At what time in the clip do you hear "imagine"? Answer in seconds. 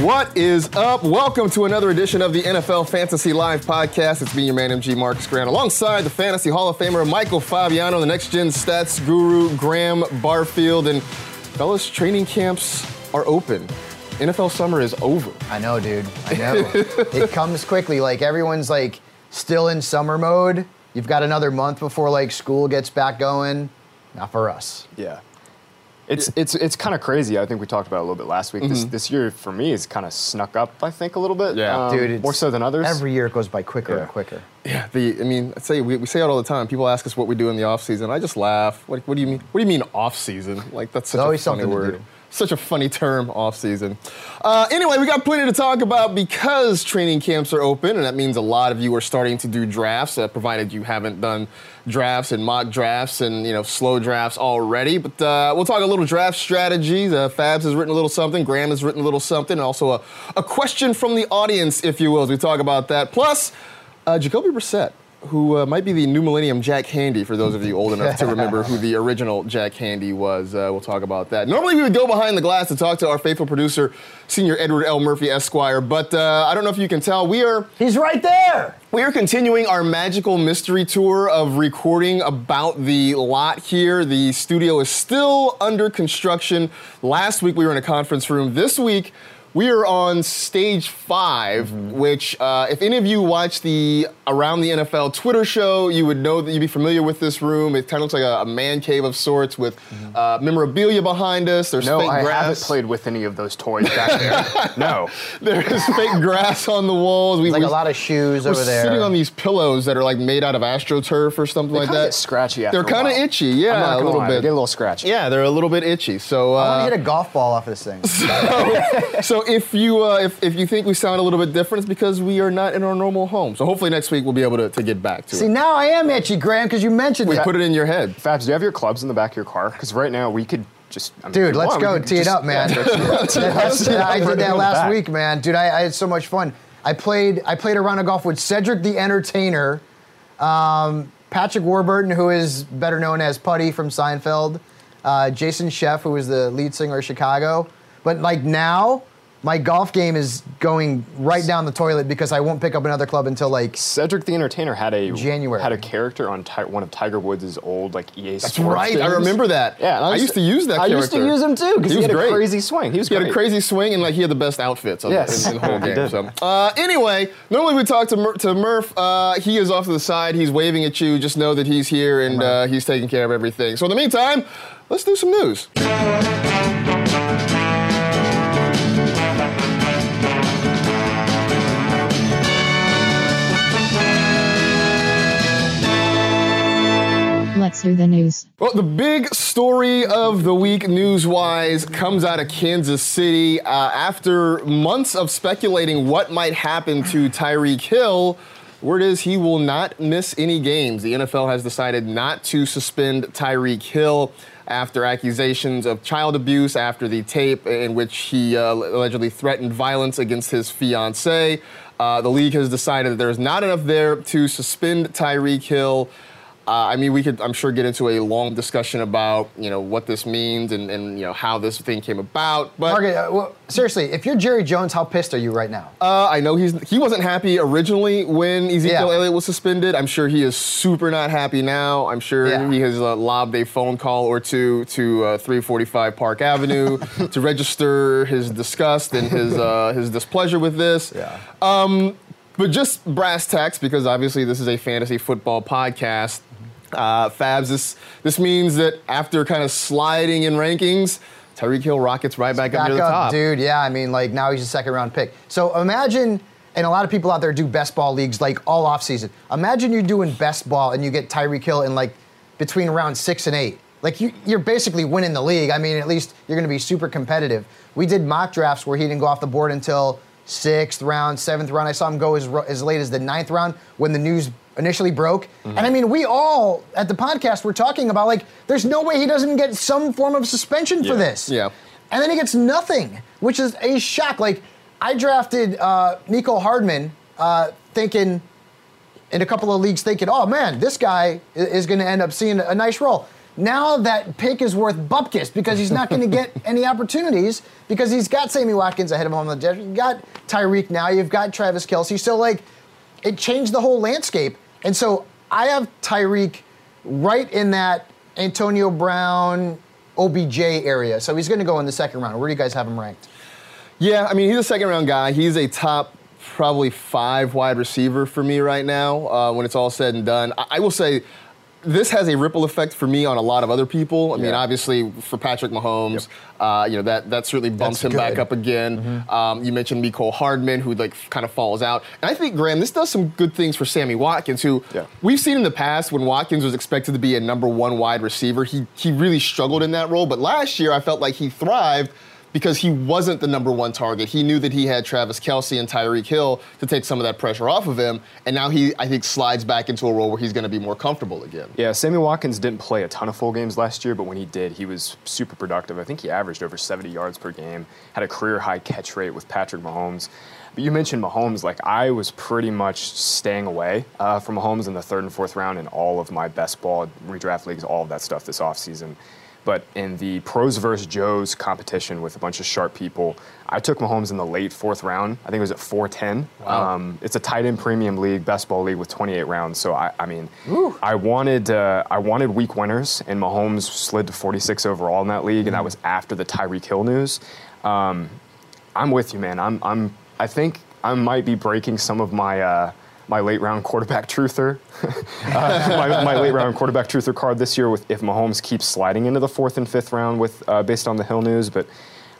255.80-256.40, 259.50-259.92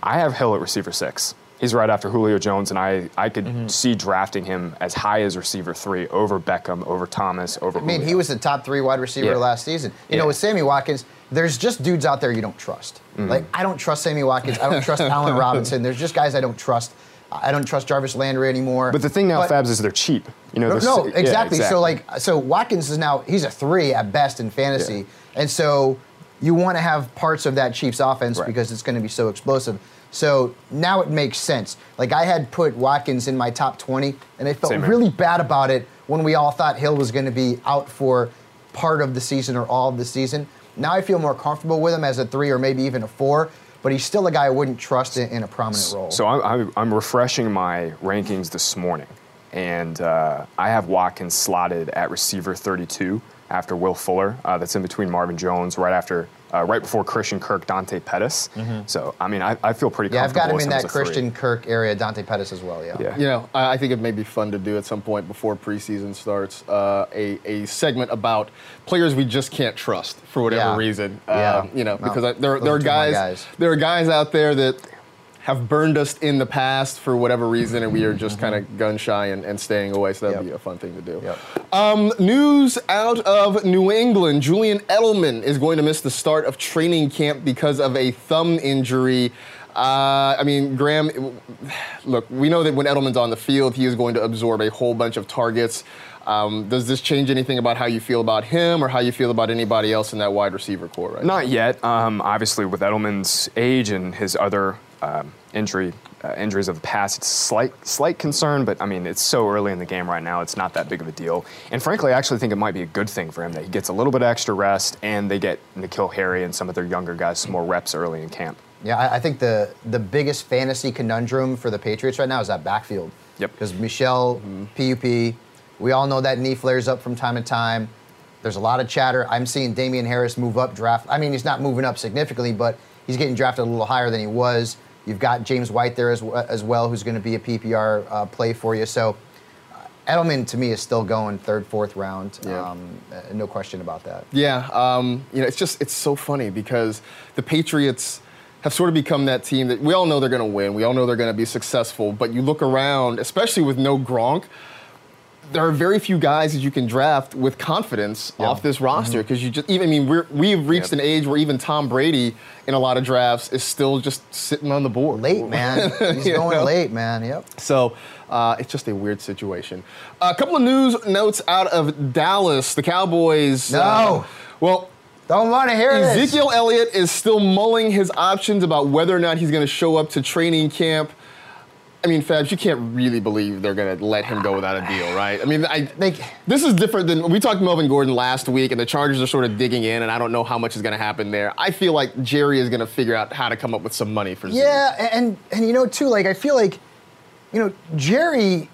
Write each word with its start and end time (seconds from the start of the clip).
I 0.03 0.19
have 0.19 0.35
Hill 0.35 0.55
at 0.55 0.61
receiver 0.61 0.93
six. 0.93 1.35
He's 1.59 1.73
right 1.73 1.89
after 1.89 2.11
Julio 2.11 2.39
Jones, 2.39 2.69
and 2.71 2.79
I, 2.79 3.09
I 3.17 3.31
could 3.31 3.71
see 3.71 3.95
drafting 3.95 4.45
him 4.45 4.77
as 4.79 4.93
high 4.93 5.23
as 5.23 5.39
receiver 5.39 5.73
three 5.73 6.07
over 6.09 6.39
Beckham, 6.39 6.87
over 6.87 7.07
Thomas, 7.07 7.57
over. 7.63 7.79
I 7.79 7.83
mean, 7.83 8.03
he 8.03 8.15
was 8.15 8.29
the 8.29 8.37
top 8.37 8.63
three 8.63 8.83
wide 8.83 9.01
receiver 9.01 9.29
Yeah. 9.31 9.37
last 9.37 9.65
season. 9.65 9.91
You 10.11 10.17
Yeah. 10.17 10.21
know, 10.21 10.27
with 10.27 10.37
Sammy 10.37 10.61
Watkins, 10.61 11.07
there's 11.33 11.57
just 11.57 11.83
dudes 11.83 12.05
out 12.05 12.21
there 12.21 12.31
you 12.31 12.43
don't 12.43 12.59
trust. 12.59 13.01
Mm-hmm. 13.17 13.29
Like, 13.31 13.45
I 13.55 13.63
don't 13.63 13.79
trust 13.79 14.03
Sammy 14.03 14.23
Watkins. 14.23 14.59
I 14.59 14.69
don't 14.69 14.83
trust 14.83 15.01
Allen 15.01 15.35
Robinson. 15.35 15.83
There's 15.83 15.99
just 15.99 16.15
guys 16.15 16.35
I 16.35 16.43
don't 16.43 16.59
trust. 16.59 16.93
I 17.33 17.51
don't 17.53 17.65
trust 17.67 17.89
Jarvis 17.89 18.15
Landry 18.15 18.49
anymore. 18.49 18.93
But 18.93 19.03
the 19.03 19.09
thing 19.09 19.29
now, 19.29 19.41
But- 19.41 19.51
Fabs, 19.51 19.69
is 19.69 19.79
they're 19.79 19.91
cheap. 19.91 20.29
You 20.53 20.61
know, 20.61 20.69
No, 20.69 20.77
s- 20.77 20.85
yeah, 21.13 21.19
exactly. 21.19 21.59
So 21.59 21.81
like, 21.81 22.05
so 22.19 22.39
Watkins 22.39 22.89
is 22.91 22.99
now 22.99 23.25
he's 23.27 23.45
a 23.45 23.51
three 23.51 23.93
at 23.93 24.13
best 24.13 24.41
in 24.41 24.51
fantasy, 24.51 24.99
Yeah. 25.35 25.41
and 25.43 25.51
so 25.51 25.97
you 26.41 26.55
want 26.55 26.77
to 26.77 26.83
have 26.83 27.13
parts 27.15 27.47
of 27.47 27.55
that 27.57 27.75
Chiefs 27.75 27.99
offense 28.01 28.39
Right. 28.39 28.47
because 28.47 28.71
it's 28.71 28.83
going 28.83 28.95
to 28.97 29.01
be 29.01 29.09
so 29.09 29.29
explosive. 29.29 29.79
So 30.13 30.55
now 30.71 31.01
it 31.01 31.11
makes 31.11 31.37
sense. 31.39 31.77
Like 31.99 32.13
I 32.13 32.25
had 32.25 32.51
put 32.51 32.77
Watkins 32.77 33.27
in 33.29 33.37
my 33.37 33.51
top 33.51 33.79
20, 33.79 34.15
and 34.39 34.47
I 34.49 34.53
felt 34.53 34.71
Same 34.71 34.83
really 34.83 35.09
bad 35.11 35.41
about 35.41 35.71
it 35.71 35.87
when 36.07 36.23
we 36.23 36.35
all 36.37 36.53
thought 36.53 36.77
Hill 36.77 36.97
was 36.97 37.11
going 37.11 37.25
to 37.25 37.31
be 37.31 37.59
out 37.67 37.89
for 37.89 38.29
part 38.73 39.01
of 39.03 39.15
the 39.15 39.21
season 39.21 39.57
or 39.57 39.67
all 39.67 39.89
of 39.89 39.97
the 39.99 40.05
season. 40.05 40.47
Now 40.77 40.93
I 40.93 41.01
feel 41.01 41.19
more 41.19 41.35
comfortable 41.35 41.81
with 41.81 41.93
him 41.95 42.05
as 42.05 42.19
a 42.19 42.25
three 42.27 42.51
or 42.51 42.59
maybe 42.59 42.83
even 42.85 43.03
a 43.03 43.09
four, 43.09 43.49
but 43.87 43.93
he's 43.93 44.05
still 44.05 44.27
a 44.27 44.33
guy 44.33 44.47
I 44.47 44.51
wouldn't 44.51 44.81
trust 44.81 45.17
in, 45.17 45.29
in 45.29 45.45
a 45.45 45.47
prominent 45.47 45.93
role. 45.95 46.11
So 46.11 46.27
I'm, 46.27 46.43
I'm, 46.43 46.73
I'm 46.77 46.93
refreshing 46.93 47.53
my 47.53 47.93
rankings 48.03 48.51
this 48.51 48.77
morning, 48.77 49.07
and 49.53 50.01
uh, 50.01 50.45
I 50.59 50.71
have 50.71 50.89
Watkins 50.89 51.35
slotted 51.35 51.91
at 51.91 52.11
receiver 52.11 52.57
32 52.57 53.23
after 53.49 53.77
Will 53.77 53.95
Fuller. 53.95 54.37
Uh, 54.45 54.59
that's 54.59 54.75
in 54.75 54.83
between 54.83 55.09
Marvin 55.09 55.37
Jones, 55.37 55.79
right 55.79 55.93
after, 55.93 56.29
uh, 56.57 56.65
right 56.65 56.83
before 56.83 57.05
Christian 57.05 57.39
Kirk, 57.41 57.67
Dante 57.67 58.01
Pettis. 58.01 58.49
So 58.87 59.15
I 59.21 59.29
mean, 59.29 59.43
I, 59.43 59.57
I 59.63 59.73
feel 59.73 59.91
pretty 59.91 60.15
yeah, 60.15 60.25
I've 60.25 60.33
comfortable. 60.33 60.59
got 60.59 60.63
him 60.65 60.73
in 60.73 60.77
that 60.77 60.85
a 60.85 60.89
three. 60.89 61.03
Christian 61.05 61.31
Kirk 61.31 61.67
area, 61.67 61.95
Dante 61.95 62.23
Pettis 62.23 62.53
as 62.53 62.63
well. 62.63 62.85
Yeah. 62.85 62.97
Yeah. 63.01 63.17
You 63.19 63.27
know, 63.27 63.49
I 63.55 63.73
I 63.73 63.77
think 63.77 63.93
it 63.93 64.01
may 64.01 64.13
be 64.13 64.25
fun 64.25 64.51
to 64.53 64.59
do 64.59 64.77
at 64.79 64.85
some 64.85 65.03
point 65.03 65.29
before 65.29 65.57
preseason 65.57 66.15
starts 66.15 66.67
uh, 66.69 67.07
a, 67.15 67.39
a 67.45 67.67
segment 67.67 68.11
about 68.11 68.49
players 68.87 69.15
we 69.15 69.25
just 69.25 69.51
can't 69.51 69.77
trust 69.77 70.17
for 70.33 70.43
whatever 70.43 70.71
Yeah. 70.71 70.77
reason. 70.77 71.21
Yeah. 71.29 71.35
Uh, 71.35 71.67
you 71.75 71.85
know, 71.85 71.97
No, 71.97 72.05
because 72.09 72.25
I, 72.25 72.33
there, 72.33 72.59
there 72.61 72.73
are 72.73 72.77
are 72.77 72.79
two 72.79 72.89
of 72.89 72.95
my 72.95 73.11
guys, 73.11 73.13
guys. 73.15 73.47
there 73.59 73.71
are 73.73 73.77
guys 73.77 74.09
out 74.09 74.33
there 74.33 74.55
that 74.55 74.77
have 75.47 75.69
burned 75.69 75.97
us 75.97 76.19
in 76.19 76.39
the 76.39 76.45
past 76.47 76.99
for 76.99 77.17
whatever 77.17 77.49
reason, 77.49 77.85
and 77.85 77.93
we 77.93 78.03
are 78.03 78.13
just 78.13 78.41
kind 78.41 78.53
of 78.53 78.77
gun 78.77 78.99
shy 78.99 79.27
and, 79.27 79.45
and 79.45 79.61
staying 79.61 79.95
away. 79.95 80.13
So 80.13 80.27
that'd 80.27 80.41
Mm-hmm. 80.41 80.49
Yep. 80.49 80.53
be 80.53 80.57
a 80.57 80.59
fun 80.59 80.79
thing 80.79 80.95
to 80.97 81.01
do. 81.03 81.21
Yep. 81.23 81.39
Um, 81.73 82.13
news 82.19 82.79
out 82.89 83.21
of 83.21 83.65
New 83.65 83.93
England: 83.93 84.43
Julian 84.43 84.81
Edelman 84.81 85.45
is 85.45 85.57
going 85.59 85.77
to 85.77 85.85
miss 85.85 86.01
the 86.01 86.11
start 86.11 86.47
of 86.47 86.59
training 86.59 87.11
camp 87.11 87.45
because 87.45 87.79
of 87.79 87.95
a 87.97 88.11
thumb 88.11 88.59
injury. 88.59 89.31
Uh, 89.77 90.35
I 90.37 90.43
mean, 90.43 90.75
Graham, 90.75 91.39
look, 92.05 92.27
we 92.31 92.49
know 92.49 92.63
that 92.65 92.75
when 92.75 92.87
Edelman's 92.87 93.17
on 93.17 93.31
the 93.31 93.37
field, 93.37 93.75
he 93.77 93.85
is 93.85 93.95
going 93.95 94.15
to 94.15 94.23
absorb 94.23 94.61
a 94.63 94.71
whole 94.71 94.95
bunch 94.95 95.17
of 95.17 95.29
targets. 95.29 95.85
Um, 96.27 96.69
does 96.69 96.89
this 96.89 97.01
change 97.01 97.31
anything 97.31 97.59
about 97.59 97.77
how 97.77 97.87
you 97.87 98.01
feel 98.01 98.21
about 98.21 98.43
him 98.43 98.83
or 98.83 98.89
how 98.89 98.99
you 98.99 99.13
feel 99.13 99.31
about 99.31 99.49
anybody 99.49 99.93
else 99.93 100.13
in 100.13 100.19
that 100.19 100.33
wide 100.33 100.55
receiver 100.55 100.89
core 100.89 101.11
right 101.13 101.23
now? 101.23 101.35
Not 101.37 101.47
yet. 101.49 101.85
Um, 101.85 102.21
obviously, 102.21 102.65
with 102.65 102.81
Edelman's 102.81 103.49
age 103.57 103.91
and 103.91 104.13
his 104.15 104.35
other 104.35 104.77
um, 105.03 105.33
injury 105.53 105.93
uh, 106.25 106.35
injuries 106.37 106.69
of 106.69 106.77
the 106.77 106.81
past, 106.81 107.19
it's 107.19 107.27
slight 107.27 107.73
slight 107.87 108.19
concern. 108.19 108.65
But 108.65 108.81
I 108.81 108.87
mean, 108.87 109.07
it's 109.07 109.23
so 109.23 109.49
early 109.49 109.73
in 109.73 109.79
the 109.79 109.87
game 109.87 110.09
right 110.09 110.23
now; 110.23 110.41
it's 110.41 110.57
not 110.57 110.75
that 110.75 110.89
big 110.89 111.01
of 111.01 111.09
a 111.09 111.13
deal. 111.13 111.45
And 111.71 111.83
frankly, 111.83 112.13
I 112.13 112.19
actually 112.19 112.39
think 112.39 112.53
it 112.53 112.57
might 112.57 112.75
be 112.75 112.83
a 112.83 112.87
good 112.87 113.09
thing 113.09 113.31
for 113.31 113.45
him 113.45 113.53
that 113.53 113.65
he 113.65 113.69
gets 113.69 113.89
a 113.89 113.93
little 113.93 114.11
bit 114.11 114.23
of 114.23 114.29
extra 114.29 114.55
rest, 114.55 114.97
and 115.03 115.31
they 115.31 115.39
get 115.39 115.59
N'Keal 115.77 116.13
Harry 116.15 116.45
and 116.45 116.55
some 116.55 116.69
of 116.69 116.75
their 116.75 116.85
younger 116.85 117.15
guys 117.15 117.39
some 117.39 117.53
more 117.53 117.65
reps 117.65 117.95
early 117.95 118.23
in 118.23 118.29
camp. 118.29 118.59
Yeah, 118.83 118.99
I, 118.99 119.17
I 119.17 119.21
think 119.21 119.39
the 119.39 119.75
the 119.85 119.99
biggest 119.99 120.47
fantasy 120.47 120.93
conundrum 120.93 121.57
for 121.57 121.71
the 121.71 121.79
Patriots 121.79 122.19
right 122.19 122.29
now 122.29 122.41
is 122.41 122.49
that 122.49 122.65
backfield. 122.65 123.11
Yep. 123.39 123.53
Because 123.53 123.75
Michel, 123.75 124.41
PUP, 124.77 125.35
we 125.79 125.93
all 125.93 126.07
know 126.07 126.21
that 126.23 126.39
knee 126.39 126.55
flares 126.55 126.89
up 126.89 127.03
from 127.03 127.15
time 127.15 127.35
to 127.35 127.43
time. 127.43 127.89
There's 128.43 128.57
a 128.57 128.61
lot 128.61 128.81
of 128.81 128.89
chatter. 128.89 129.27
I'm 129.29 129.45
seeing 129.45 129.75
Damien 129.75 130.07
Harris 130.07 130.39
move 130.39 130.57
up 130.57 130.75
draft. 130.75 131.07
I 131.09 131.19
mean, 131.19 131.33
he's 131.33 131.45
not 131.45 131.61
moving 131.61 131.85
up 131.85 131.99
significantly, 131.99 132.53
but 132.53 132.79
he's 133.07 133.17
getting 133.17 133.35
drafted 133.35 133.63
a 133.63 133.69
little 133.69 133.87
higher 133.87 134.11
than 134.11 134.21
he 134.21 134.27
was. 134.27 134.77
You've 135.07 135.19
got 135.21 135.45
James 135.45 135.71
White 135.71 135.97
there 135.97 136.11
as, 136.11 136.23
as 136.23 136.63
well, 136.63 136.89
who's 136.89 137.03
going 137.03 137.15
to 137.15 137.21
be 137.21 137.37
a 137.37 137.39
PPR 137.39 138.05
uh, 138.11 138.27
play 138.27 138.53
for 138.53 138.75
you. 138.75 138.85
So 138.87 139.17
uh, 139.73 139.77
Edelman, 140.09 140.47
to 140.49 140.59
me, 140.59 140.73
is 140.73 140.81
still 140.81 141.05
going 141.05 141.39
third, 141.39 141.65
fourth 141.67 141.97
round. 141.97 142.41
Yeah. 142.45 142.71
Um, 142.71 142.89
uh, 143.13 143.23
no 143.33 143.47
question 143.47 143.81
about 143.81 144.03
that. 144.05 144.25
Yeah, 144.33 144.69
um, 144.73 145.25
you 145.33 145.41
know, 145.41 145.47
it's 145.47 145.57
just 145.57 145.81
it's 145.81 145.95
so 145.95 146.17
funny 146.17 146.51
because 146.51 147.03
the 147.37 147.43
Patriots 147.43 148.21
have 148.63 148.75
sort 148.75 148.89
of 148.89 148.95
become 148.95 149.27
that 149.27 149.45
team 149.45 149.69
that 149.69 149.81
we 149.81 149.95
all 149.95 150.07
know 150.07 150.19
they're 150.19 150.29
going 150.29 150.41
to 150.41 150.45
win. 150.45 150.75
We 150.75 150.83
all 150.83 150.93
know 150.93 151.07
they're 151.07 151.15
going 151.15 151.33
to 151.33 151.37
be 151.37 151.45
successful. 151.45 152.13
But 152.13 152.33
you 152.33 152.43
look 152.43 152.63
around, 152.63 153.21
especially 153.21 153.63
with 153.63 153.79
no 153.79 153.97
Gronk, 153.97 154.45
there 155.53 155.65
are 155.67 155.73
very 155.73 155.99
few 155.99 156.19
guys 156.19 156.53
that 156.53 156.61
you 156.61 156.71
can 156.71 156.87
draft 156.87 157.35
with 157.35 157.59
confidence 157.59 158.33
off 158.39 158.63
this 158.63 158.81
roster 158.81 159.23
because 159.23 159.43
you 159.43 159.51
just 159.51 159.69
even 159.71 159.89
I 159.89 159.91
mean 159.91 160.07
we're 160.09 160.27
we've 160.31 160.69
reached 160.69 160.93
Yep. 160.93 160.93
an 160.95 161.01
age 161.01 161.27
where 161.27 161.37
even 161.39 161.59
Tom 161.59 161.89
Brady 161.89 162.35
in 162.67 162.75
a 162.75 162.79
lot 162.79 162.97
of 162.97 163.05
drafts 163.05 163.53
is 163.53 163.63
still 163.63 163.99
just 164.01 164.23
sitting 164.35 164.73
on 164.73 164.83
the 164.83 164.89
board 164.89 165.21
Late, 165.21 165.47
man. 165.47 165.91
He's 166.15 166.25
going 166.25 166.57
know? 166.59 166.65
late, 166.65 166.91
man. 166.93 167.25
Yep. 167.25 167.61
So 167.61 167.97
uh, 168.29 168.57
it's 168.59 168.71
just 168.73 168.89
a 168.89 168.95
weird 168.95 169.21
situation. 169.21 169.83
a 170.21 170.35
couple 170.35 170.57
of 170.57 170.63
news 170.63 170.97
notes 171.07 171.41
out 171.47 171.69
of 171.69 172.13
Dallas. 172.13 172.75
The 172.75 172.83
Cowboys. 172.83 173.73
No. 173.73 173.81
uh, 173.81 174.25
well, 174.61 174.91
Don't 175.29 175.51
want 175.51 175.71
to 175.71 175.77
hear 175.77 175.99
this. 176.01 176.17
Ezekiel 176.17 176.51
Elliott 176.53 176.89
is 176.95 177.11
still 177.11 177.39
mulling 177.41 177.91
his 177.93 178.11
options 178.17 178.65
about 178.65 178.89
whether 178.89 179.15
or 179.15 179.21
not 179.21 179.39
he's 179.39 179.51
going 179.51 179.63
to 179.63 179.67
show 179.67 179.97
up 179.97 180.11
to 180.11 180.23
training 180.23 180.71
camp. 180.71 181.13
I 182.07 182.09
mean, 182.09 182.23
Fabs, 182.23 182.53
you 182.53 182.57
can't 182.57 182.95
really 182.95 183.19
believe 183.19 183.63
they're 183.63 183.75
going 183.75 183.99
to 183.99 184.05
let 184.05 184.25
him 184.25 184.41
go 184.41 184.55
without 184.55 184.77
a 184.77 184.87
deal, 184.87 185.13
right? 185.17 185.41
I 185.43 185.45
mean, 185.45 185.67
I, 185.67 185.81
They- 185.99 186.15
this 186.47 186.63
is 186.63 186.73
different 186.73 187.09
than 187.09 187.29
we 187.29 187.41
talked 187.41 187.61
Melvin 187.61 187.89
Gordon 187.89 188.15
last 188.15 188.49
week, 188.49 188.71
and 188.71 188.79
the 188.81 188.87
Chargers 188.87 189.21
are 189.21 189.27
sort 189.27 189.45
of 189.45 189.59
digging 189.59 189.83
in, 189.83 190.03
and 190.03 190.11
I 190.11 190.17
don't 190.17 190.31
know 190.31 190.45
how 190.45 190.57
much 190.57 190.77
is 190.77 190.83
going 190.83 190.93
to 190.93 190.99
happen 191.03 191.33
there. 191.33 191.53
I 191.59 191.73
feel 191.73 191.93
like 191.95 192.23
Jerry 192.23 192.61
is 192.61 192.69
going 192.69 192.79
to 192.79 192.87
figure 192.87 193.17
out 193.17 193.33
how 193.33 193.49
to 193.49 193.57
come 193.57 193.75
up 193.75 193.81
with 193.83 193.93
some 193.93 194.15
money 194.15 194.37
for 194.37 194.49
Zeke. 194.49 194.59
Yeah, 194.61 195.09
and 195.13 195.37
and 195.51 195.67
you 195.67 195.73
know 195.73 195.85
too, 195.87 196.07
like 196.07 196.27
I 196.27 196.35
feel 196.35 196.55
like, 196.55 196.79
you 197.53 197.59
know, 197.59 197.73
Jerry 197.97 198.71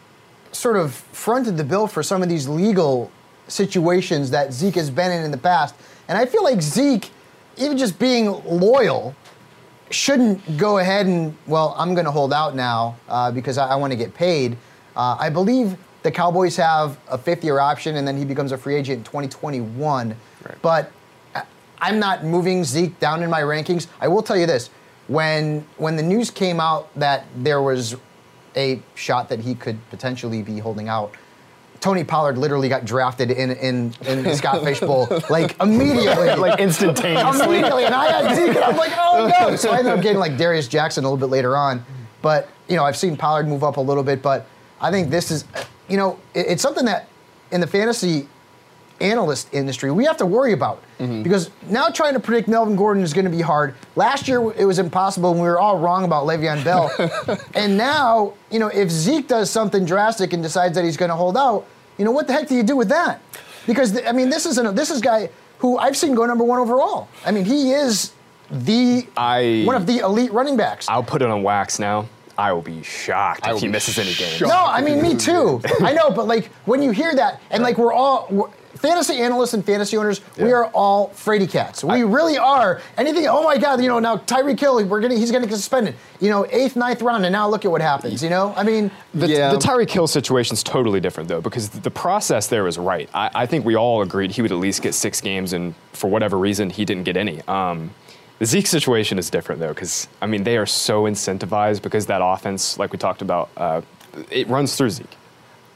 sort 0.52 0.76
of 0.76 0.92
fronted 0.92 1.56
the 1.56 1.64
bill 1.64 1.86
for 1.86 2.02
some 2.02 2.22
of 2.22 2.28
these 2.28 2.46
legal 2.48 3.10
situations 3.48 4.30
that 4.30 4.52
Zeke 4.52 4.74
has 4.74 4.90
been 4.90 5.10
in 5.10 5.24
in 5.24 5.30
the 5.30 5.38
past, 5.38 5.74
and 6.06 6.18
I 6.18 6.26
feel 6.26 6.44
like 6.44 6.60
Zeke, 6.60 7.08
even 7.56 7.78
just 7.78 7.98
being 7.98 8.26
loyal, 8.44 9.14
shouldn't 9.94 10.56
go 10.56 10.78
ahead 10.78 11.06
and 11.06 11.36
well, 11.46 11.74
I'm 11.78 11.94
going 11.94 12.04
to 12.06 12.10
hold 12.10 12.32
out 12.32 12.54
now 12.54 12.96
uh, 13.08 13.30
because 13.30 13.58
I, 13.58 13.68
I 13.68 13.76
want 13.76 13.92
to 13.92 13.96
get 13.96 14.14
paid. 14.14 14.56
Uh, 14.96 15.16
I 15.18 15.30
believe 15.30 15.76
the 16.02 16.10
Cowboys 16.10 16.56
have 16.56 16.98
a 17.08 17.16
fifth-year 17.16 17.58
option, 17.60 17.96
and 17.96 18.06
then 18.06 18.16
he 18.16 18.24
becomes 18.24 18.52
a 18.52 18.58
free 18.58 18.74
agent 18.74 18.98
in 18.98 19.04
2021. 19.04 20.16
But 20.60 20.90
I- 21.34 21.44
I'm 21.80 21.98
not 21.98 22.24
moving 22.24 22.64
Zeke 22.64 22.98
down 22.98 23.22
in 23.22 23.30
my 23.30 23.40
rankings. 23.40 23.86
I 24.00 24.08
will 24.08 24.22
tell 24.22 24.36
you 24.36 24.46
this: 24.46 24.70
when 25.08 25.64
when 25.78 25.96
the 25.96 26.02
news 26.02 26.30
came 26.30 26.60
out 26.60 26.88
that 26.98 27.24
there 27.36 27.62
was 27.62 27.96
a 28.56 28.82
shot 28.94 29.28
that 29.30 29.40
he 29.40 29.54
could 29.54 29.78
potentially 29.90 30.42
be 30.42 30.58
holding 30.58 30.88
out. 30.88 31.14
Tony 31.82 32.04
Pollard 32.04 32.38
literally 32.38 32.68
got 32.70 32.84
drafted 32.86 33.30
in 33.30 33.50
in, 33.50 33.92
in 34.06 34.34
Scott 34.36 34.62
Fish 34.64 34.80
Bowl 34.80 35.08
like 35.28 35.60
immediately. 35.60 36.34
like 36.36 36.58
instantaneously. 36.60 37.44
Immediately, 37.58 37.84
and 37.84 37.94
I 37.94 38.06
had 38.22 38.34
Zeke, 38.36 38.54
and 38.54 38.58
I'm 38.64 38.76
like, 38.76 38.92
oh 38.96 39.30
no. 39.40 39.56
So 39.56 39.70
I 39.72 39.78
ended 39.78 39.92
up 39.92 40.00
getting 40.00 40.18
like 40.20 40.38
Darius 40.38 40.68
Jackson 40.68 41.04
a 41.04 41.08
little 41.08 41.18
bit 41.18 41.30
later 41.32 41.56
on. 41.56 41.84
But, 42.22 42.48
you 42.68 42.76
know, 42.76 42.84
I've 42.84 42.96
seen 42.96 43.16
Pollard 43.16 43.48
move 43.48 43.64
up 43.64 43.76
a 43.78 43.80
little 43.80 44.04
bit, 44.04 44.22
but 44.22 44.46
I 44.80 44.92
think 44.92 45.10
this 45.10 45.32
is, 45.32 45.44
you 45.88 45.96
know, 45.96 46.20
it- 46.34 46.46
it's 46.50 46.62
something 46.62 46.84
that 46.84 47.08
in 47.50 47.60
the 47.60 47.66
fantasy 47.66 48.28
analyst 49.02 49.52
industry 49.52 49.90
we 49.90 50.04
have 50.04 50.16
to 50.16 50.26
worry 50.26 50.52
about 50.52 50.82
mm-hmm. 50.98 51.22
because 51.22 51.50
now 51.68 51.88
trying 51.88 52.14
to 52.14 52.20
predict 52.20 52.48
Melvin 52.48 52.76
Gordon 52.76 53.02
is 53.02 53.12
going 53.12 53.24
to 53.24 53.30
be 53.30 53.40
hard. 53.40 53.74
Last 53.96 54.28
year 54.28 54.52
it 54.52 54.64
was 54.64 54.78
impossible 54.78 55.32
and 55.32 55.40
we 55.40 55.46
were 55.46 55.58
all 55.58 55.78
wrong 55.78 56.04
about 56.04 56.24
Le'Veon 56.24 56.64
Bell. 56.64 56.90
and 57.54 57.76
now, 57.76 58.34
you 58.50 58.58
know, 58.58 58.68
if 58.68 58.90
Zeke 58.90 59.28
does 59.28 59.50
something 59.50 59.84
drastic 59.84 60.32
and 60.32 60.42
decides 60.42 60.74
that 60.74 60.84
he's 60.84 60.96
going 60.96 61.10
to 61.10 61.16
hold 61.16 61.36
out, 61.36 61.66
you 61.98 62.04
know, 62.04 62.10
what 62.10 62.26
the 62.26 62.32
heck 62.32 62.48
do 62.48 62.54
you 62.54 62.62
do 62.62 62.76
with 62.76 62.88
that? 62.88 63.20
Because 63.66 64.04
I 64.06 64.12
mean, 64.12 64.30
this 64.30 64.46
is 64.46 64.58
an, 64.58 64.74
this 64.74 64.90
is 64.90 64.98
a 64.98 65.02
guy 65.02 65.30
who 65.58 65.78
I've 65.78 65.96
seen 65.96 66.14
go 66.14 66.26
number 66.26 66.44
one 66.44 66.58
overall. 66.58 67.08
I 67.24 67.30
mean, 67.30 67.44
he 67.44 67.72
is 67.72 68.12
the 68.50 69.06
I- 69.16 69.64
one 69.66 69.76
of 69.76 69.86
the 69.86 69.98
elite 69.98 70.32
running 70.32 70.56
backs. 70.56 70.88
I'll 70.88 71.02
put 71.02 71.22
it 71.22 71.28
on 71.28 71.42
wax 71.42 71.78
now. 71.78 72.08
I 72.38 72.52
will 72.52 72.62
be 72.62 72.82
shocked 72.82 73.46
I 73.46 73.54
if 73.54 73.60
he 73.60 73.68
misses 73.68 73.98
any 73.98 74.14
games. 74.14 74.38
shocked. 74.38 74.48
No, 74.48 74.64
I 74.64 74.80
mean 74.80 75.02
me 75.02 75.16
too. 75.16 75.60
I 75.82 75.92
know, 75.92 76.10
but 76.10 76.26
like 76.26 76.46
when 76.64 76.82
you 76.82 76.90
hear 76.90 77.14
that, 77.14 77.40
and 77.50 77.62
like 77.62 77.76
we're 77.76 77.92
all 77.92 78.26
we're, 78.30 78.48
fantasy 78.82 79.18
analysts 79.20 79.54
and 79.54 79.64
fantasy 79.64 79.96
owners, 79.96 80.20
we 80.36 80.52
are 80.52 80.66
all 80.66 81.08
fraidy 81.10 81.48
cats. 81.50 81.82
We 81.84 82.02
really 82.02 82.36
are. 82.36 82.82
Anything? 82.98 83.26
Oh 83.28 83.42
my 83.44 83.56
God! 83.56 83.80
You 83.80 83.88
know 83.88 83.98
now 84.00 84.16
Tyree 84.16 84.56
Hill, 84.56 84.84
we're 84.86 85.00
gonna 85.00 85.16
he's 85.16 85.30
gonna 85.30 85.46
get 85.46 85.54
suspended. 85.56 85.94
You 86.20 86.28
know, 86.28 86.46
eighth, 86.50 86.76
ninth 86.76 87.00
round, 87.00 87.24
and 87.24 87.32
now 87.32 87.48
look 87.48 87.64
at 87.64 87.70
what 87.70 87.80
happens. 87.80 88.22
You 88.22 88.30
know, 88.30 88.52
I 88.56 88.62
mean, 88.64 88.90
The, 89.14 89.28
Yeah. 89.28 89.50
the 89.52 89.58
Tyreek 89.58 89.90
Hill 89.90 90.06
situation 90.06 90.54
is 90.54 90.62
totally 90.62 91.00
different, 91.00 91.28
though, 91.28 91.40
because 91.40 91.68
the 91.70 91.90
process 91.90 92.46
there 92.48 92.64
was 92.64 92.76
right. 92.78 93.08
I, 93.14 93.30
I 93.34 93.46
think 93.46 93.64
we 93.64 93.76
all 93.76 94.02
agreed 94.02 94.32
he 94.32 94.42
would 94.42 94.52
at 94.52 94.58
least 94.58 94.82
get 94.82 94.94
six 94.94 95.20
games, 95.20 95.52
and 95.52 95.74
for 95.92 96.10
whatever 96.10 96.36
reason, 96.38 96.70
he 96.70 96.84
didn't 96.84 97.04
get 97.04 97.16
any. 97.16 97.40
Um, 97.48 97.90
the 98.38 98.46
Zeke 98.46 98.66
situation 98.66 99.18
is 99.18 99.30
different, 99.30 99.60
though, 99.60 99.68
because, 99.74 100.08
I 100.20 100.26
mean, 100.26 100.42
they 100.44 100.56
are 100.56 100.66
so 100.66 101.04
incentivized 101.04 101.82
because 101.82 102.06
that 102.06 102.20
offense, 102.24 102.78
like 102.78 102.92
we 102.92 102.98
talked 102.98 103.22
about, 103.22 103.50
uh, 103.56 103.82
it 104.30 104.48
runs 104.48 104.74
through 104.76 104.90
Zeke. 104.90 105.16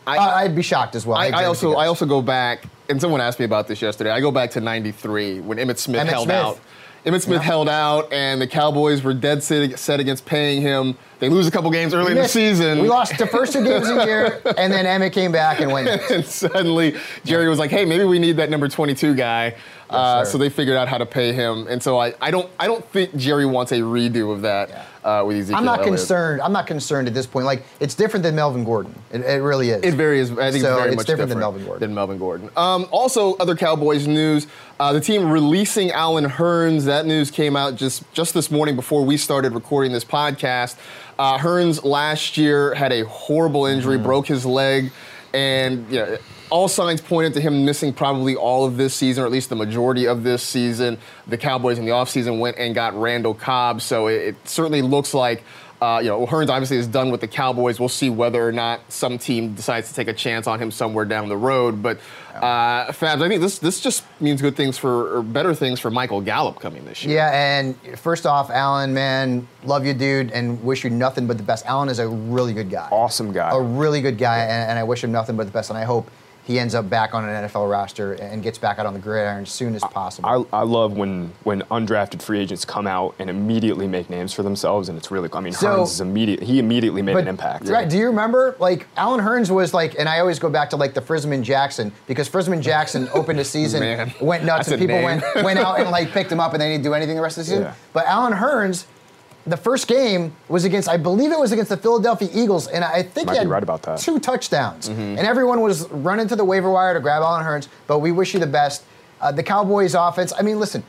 I, 0.06 0.44
I'd 0.44 0.54
be 0.54 0.62
shocked 0.62 0.94
as 0.94 1.04
well. 1.06 1.18
I, 1.18 1.26
agree 1.26 1.38
I 1.40 1.44
also. 1.46 1.74
I 1.74 1.86
also 1.88 2.06
go 2.06 2.22
back, 2.22 2.64
and 2.88 3.00
someone 3.00 3.20
asked 3.20 3.38
me 3.38 3.44
about 3.44 3.68
this 3.68 3.82
yesterday. 3.82 4.10
I 4.10 4.20
go 4.20 4.30
back 4.30 4.50
to 4.52 4.60
'93 4.60 5.40
when 5.40 5.58
Emmitt 5.58 5.78
Smith 5.78 6.02
Emmitt 6.02 6.10
held 6.10 6.24
Smith. 6.26 6.36
out. 6.36 6.60
Emmitt 7.04 7.22
Smith 7.22 7.40
held 7.40 7.68
out, 7.68 8.12
and 8.12 8.40
the 8.40 8.48
Cowboys 8.48 9.00
were 9.04 9.14
dead 9.14 9.40
set, 9.40 9.78
set 9.78 10.00
against 10.00 10.26
paying 10.26 10.60
him. 10.60 10.96
They 11.20 11.28
lose 11.28 11.46
a 11.46 11.52
couple 11.52 11.70
games 11.70 11.94
early 11.94 12.10
in 12.10 12.18
the 12.18 12.26
season. 12.26 12.80
We 12.80 12.88
lost 12.88 13.16
the 13.16 13.28
first 13.28 13.52
two 13.52 13.62
games 13.62 13.88
of 13.88 13.94
the 13.96 14.04
year, 14.04 14.42
and 14.58 14.72
then 14.72 14.86
Emmitt 14.86 15.12
came 15.12 15.30
back 15.30 15.60
and 15.60 15.70
went. 15.70 15.88
and 16.10 16.24
suddenly 16.24 16.96
Jerry 17.24 17.48
was 17.48 17.60
like, 17.60 17.70
"Hey, 17.70 17.84
maybe 17.84 18.04
we 18.04 18.18
need 18.18 18.38
that 18.38 18.50
number 18.50 18.66
22 18.68 19.14
guy." 19.14 19.54
Uh, 19.88 20.24
sir. 20.24 20.32
so 20.32 20.38
they 20.38 20.48
figured 20.48 20.76
out 20.76 20.88
how 20.88 20.98
to 20.98 21.06
pay 21.06 21.32
him, 21.32 21.66
and 21.68 21.82
so 21.82 21.98
I, 21.98 22.14
I 22.20 22.30
don't 22.30 22.50
I 22.58 22.66
don't 22.66 22.84
think 22.90 23.14
Jerry 23.16 23.46
wants 23.46 23.70
a 23.72 23.76
redo 23.76 24.32
of 24.32 24.42
that 24.42 24.86
uh, 25.04 25.22
with 25.26 25.36
Ezekiel. 25.36 25.56
I'm 25.58 25.64
not 25.64 25.78
Elliott. 25.80 25.96
concerned. 25.96 26.40
I'm 26.42 26.52
not 26.52 26.66
concerned 26.66 27.06
at 27.06 27.14
this 27.14 27.26
point. 27.26 27.46
Like 27.46 27.62
it's 27.78 27.94
different 27.94 28.22
than 28.24 28.34
Melvin 28.34 28.64
Gordon. 28.64 28.94
It, 29.12 29.20
it 29.20 29.42
really 29.42 29.70
is. 29.70 29.82
It 29.84 29.94
varies. 29.94 30.30
I 30.32 30.50
think 30.50 30.62
So 30.64 30.70
it's 30.72 30.78
very 30.78 30.88
it's 30.88 30.96
much 30.96 31.06
different 31.06 31.28
than 31.28 31.38
Melvin 31.38 31.64
Gordon. 31.64 31.80
Than 31.80 31.94
Melvin 31.94 32.18
Gordon. 32.18 32.50
Um, 32.56 32.86
also, 32.90 33.34
other 33.36 33.54
Cowboys 33.54 34.06
news: 34.08 34.46
uh, 34.80 34.92
the 34.92 35.00
team 35.00 35.30
releasing 35.30 35.90
Allen 35.92 36.24
Hurns. 36.24 36.84
That 36.86 37.06
news 37.06 37.30
came 37.30 37.54
out 37.56 37.76
just 37.76 38.02
just 38.12 38.34
this 38.34 38.50
morning 38.50 38.74
before 38.76 39.04
we 39.04 39.16
started 39.16 39.52
recording 39.52 39.92
this 39.92 40.04
podcast. 40.04 40.76
Uh, 41.18 41.38
Hurns 41.38 41.82
last 41.84 42.36
year 42.36 42.74
had 42.74 42.92
a 42.92 43.04
horrible 43.06 43.66
injury, 43.66 43.94
Mm-hmm. 43.96 44.04
broke 44.04 44.26
his 44.26 44.44
leg, 44.44 44.90
and 45.32 45.88
you 45.90 45.98
know, 46.00 46.18
all 46.50 46.68
signs 46.68 47.00
pointed 47.00 47.34
to 47.34 47.40
him 47.40 47.64
missing 47.64 47.92
probably 47.92 48.36
all 48.36 48.64
of 48.64 48.76
this 48.76 48.94
season, 48.94 49.24
or 49.24 49.26
at 49.26 49.32
least 49.32 49.48
the 49.48 49.56
majority 49.56 50.06
of 50.06 50.22
this 50.22 50.42
season. 50.42 50.98
The 51.26 51.38
Cowboys 51.38 51.78
in 51.78 51.84
the 51.84 51.92
offseason 51.92 52.38
went 52.38 52.56
and 52.58 52.74
got 52.74 52.98
Randall 52.98 53.34
Cobb, 53.34 53.80
so 53.80 54.06
it, 54.08 54.28
it 54.28 54.48
certainly 54.48 54.82
looks 54.82 55.14
like. 55.14 55.42
Uh, 55.80 56.00
you 56.02 56.08
know, 56.08 56.26
Hurns 56.26 56.48
obviously 56.48 56.78
is 56.78 56.86
done 56.86 57.10
with 57.10 57.20
the 57.20 57.28
Cowboys. 57.28 57.78
We'll 57.78 57.90
see 57.90 58.08
whether 58.08 58.46
or 58.46 58.50
not 58.50 58.80
some 58.90 59.18
team 59.18 59.52
decides 59.52 59.90
to 59.90 59.94
take 59.94 60.08
a 60.08 60.14
chance 60.14 60.46
on 60.46 60.58
him 60.58 60.70
somewhere 60.70 61.04
down 61.04 61.28
the 61.28 61.36
road. 61.36 61.82
But 61.82 61.98
uh, 62.34 62.86
Fabs, 62.92 63.20
I 63.20 63.28
think 63.28 63.42
this 63.42 63.58
this 63.58 63.80
just 63.80 64.02
means 64.18 64.40
good 64.40 64.56
things 64.56 64.78
for 64.78 65.18
or 65.18 65.22
better 65.22 65.54
things 65.54 65.78
for 65.78 65.90
Michael 65.90 66.22
Gallup 66.22 66.60
coming 66.60 66.86
this 66.86 67.04
year. 67.04 67.16
Yeah, 67.16 67.30
and 67.30 67.76
first 67.98 68.24
off, 68.24 68.48
Allen, 68.48 68.94
man, 68.94 69.46
love 69.64 69.84
you, 69.84 69.92
dude, 69.92 70.30
and 70.30 70.64
wish 70.64 70.82
you 70.82 70.88
nothing 70.88 71.26
but 71.26 71.36
the 71.36 71.42
best. 71.44 71.66
Allen 71.66 71.90
is 71.90 71.98
a 71.98 72.08
really 72.08 72.54
good 72.54 72.70
guy. 72.70 72.88
Awesome 72.90 73.32
guy. 73.32 73.50
A 73.50 73.60
really 73.60 74.00
good 74.00 74.16
guy, 74.16 74.38
and, 74.38 74.70
and 74.70 74.78
I 74.78 74.82
wish 74.82 75.04
him 75.04 75.12
nothing 75.12 75.36
but 75.36 75.44
the 75.44 75.52
best. 75.52 75.68
And 75.68 75.78
I 75.78 75.84
hope 75.84 76.10
he 76.46 76.60
ends 76.60 76.74
up 76.76 76.88
back 76.88 77.12
on 77.12 77.28
an 77.28 77.48
NFL 77.48 77.68
roster 77.68 78.12
and 78.14 78.40
gets 78.42 78.56
back 78.56 78.78
out 78.78 78.86
on 78.86 78.94
the 78.94 79.00
gridiron 79.00 79.42
as 79.42 79.50
soon 79.50 79.74
as 79.74 79.82
possible. 79.82 80.46
I, 80.52 80.58
I 80.58 80.62
love 80.62 80.96
when 80.96 81.32
when 81.42 81.62
undrafted 81.62 82.22
free 82.22 82.38
agents 82.38 82.64
come 82.64 82.86
out 82.86 83.16
and 83.18 83.28
immediately 83.28 83.88
make 83.88 84.08
names 84.08 84.32
for 84.32 84.44
themselves, 84.44 84.88
and 84.88 84.96
it's 84.96 85.10
really. 85.10 85.28
I 85.32 85.40
mean, 85.40 85.52
So- 85.52 85.66
Hurns 85.80 85.86
is 85.90 86.00
immediate. 86.00 86.42
He 86.42 86.60
immediately 86.60 87.02
made 87.02 87.16
an 87.16 87.26
impact. 87.26 87.68
Right. 87.68 87.88
Do 87.88 87.98
you 87.98 88.06
remember, 88.06 88.54
like, 88.60 88.86
Allen 88.96 89.20
Hurns 89.20 89.50
was 89.50 89.74
like, 89.74 89.98
and 89.98 90.08
I 90.08 90.20
always 90.20 90.38
go 90.38 90.48
back 90.48 90.70
to, 90.70 90.76
like, 90.76 90.94
the 90.94 91.00
Frisman 91.02 91.42
Jackson, 91.42 91.90
because 92.06 92.28
Frisman 92.28 92.60
Jackson 92.62 93.08
opened 93.14 93.40
a 93.40 93.44
season, 93.44 93.82
went 94.20 94.44
nuts, 94.44 94.68
and 94.68 94.78
people 94.80 94.94
name. 94.96 95.04
went, 95.04 95.24
went 95.44 95.58
out 95.58 95.80
and, 95.80 95.90
like, 95.90 96.10
picked 96.12 96.30
him 96.30 96.38
up, 96.38 96.52
and 96.52 96.60
they 96.62 96.68
didn't 96.70 96.84
do 96.84 96.94
anything 96.94 97.16
the 97.16 97.22
rest 97.22 97.38
of 97.38 97.44
the 97.44 97.50
season. 97.50 97.64
Yeah. 97.64 97.74
But 97.92 98.06
Allen 98.06 98.32
Hurns, 98.34 98.86
the 99.46 99.56
first 99.56 99.86
game 99.86 100.34
was 100.48 100.64
against, 100.64 100.88
I 100.88 100.96
believe 100.96 101.30
it 101.30 101.38
was 101.38 101.52
against 101.52 101.68
the 101.70 101.76
Philadelphia 101.76 102.28
Eagles, 102.32 102.66
and 102.66 102.84
I 102.84 103.02
think 103.02 103.28
Might 103.28 103.34
he 103.34 103.38
had 103.38 103.48
right 103.48 103.62
about 103.62 103.82
that. 103.82 103.98
two 103.98 104.18
touchdowns. 104.18 104.88
And 104.88 105.18
everyone 105.20 105.60
was 105.60 105.88
running 105.90 106.26
to 106.28 106.36
the 106.36 106.44
waiver 106.44 106.70
wire 106.70 106.94
to 106.94 107.00
grab 107.00 107.22
Allen 107.22 107.44
Hurns, 107.44 107.68
but 107.86 108.00
we 108.00 108.10
wish 108.12 108.34
you 108.34 108.40
the 108.40 108.46
best. 108.46 108.84
Uh, 109.20 109.30
the 109.32 109.42
Cowboys 109.42 109.94
offense, 109.94 110.32
I 110.38 110.42
mean, 110.42 110.58
listen, 110.58 110.82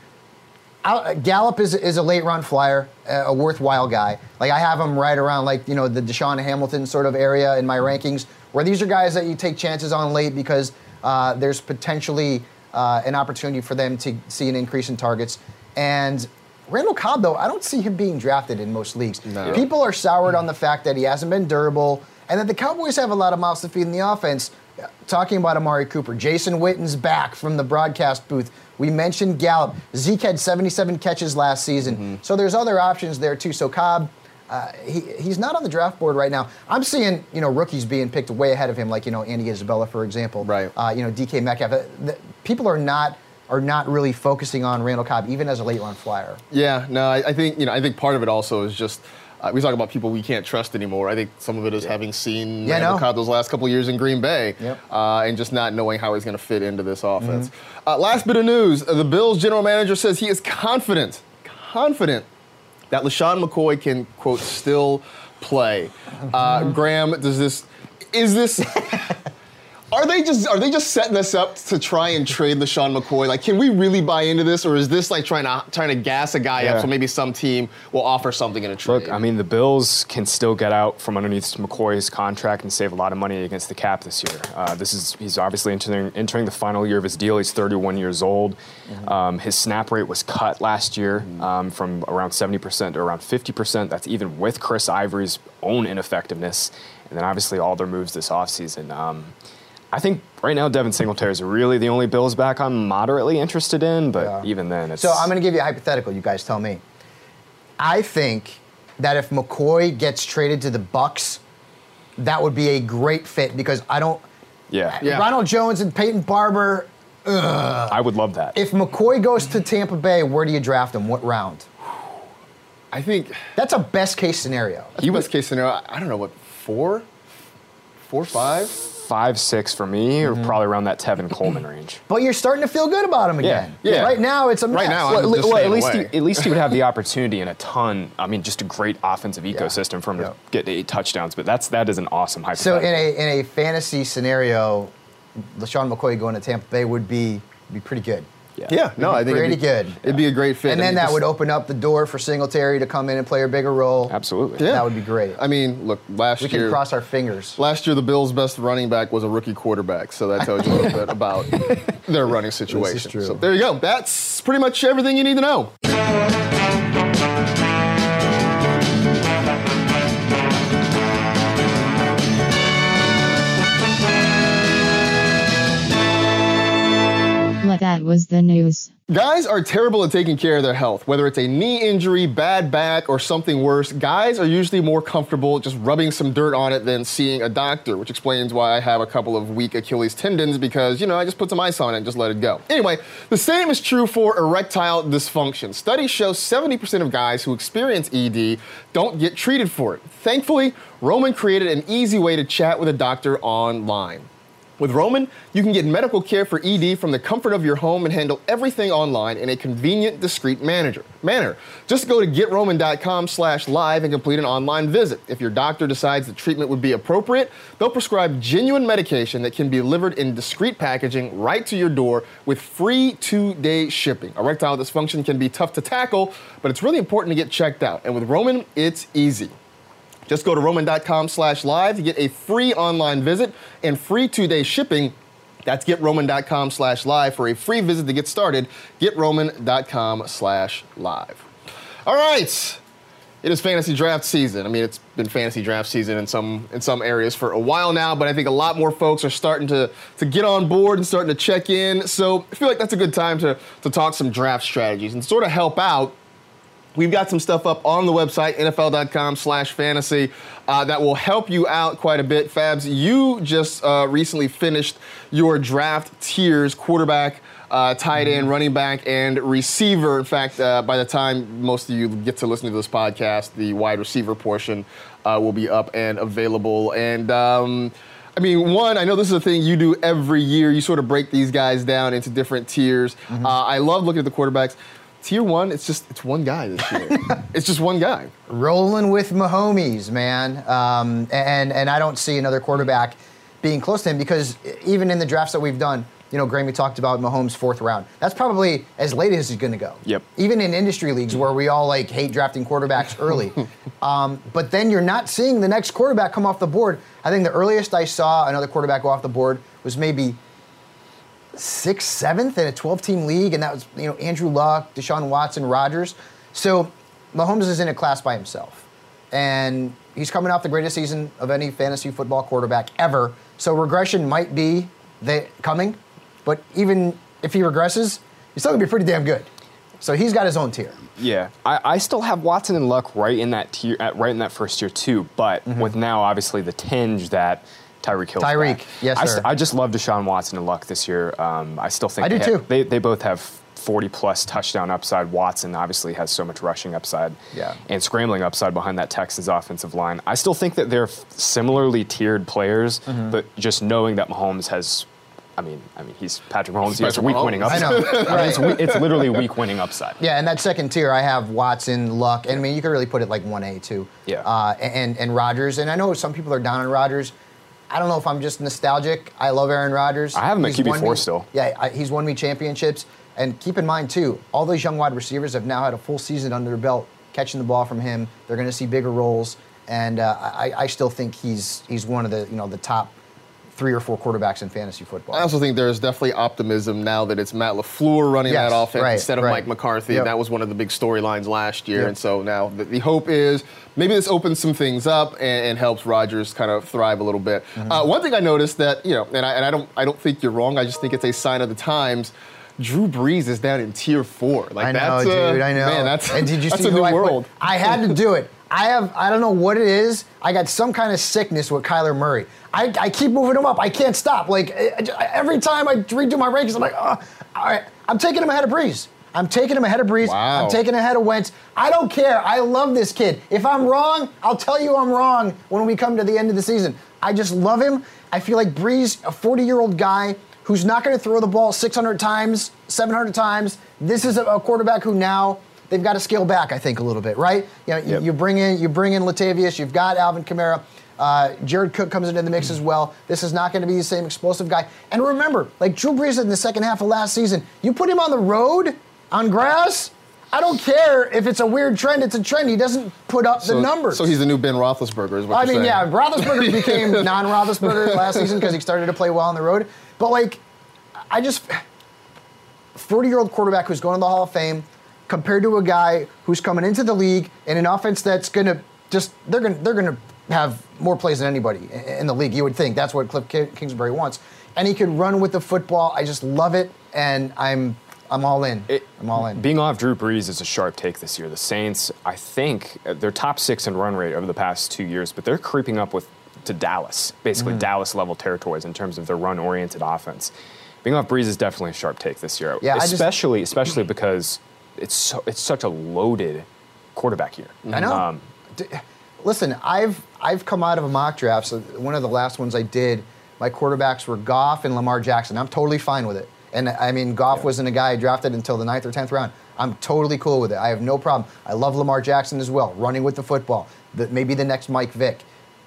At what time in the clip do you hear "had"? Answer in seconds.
30.22-30.38, 375.84-375.94, 407.76-408.06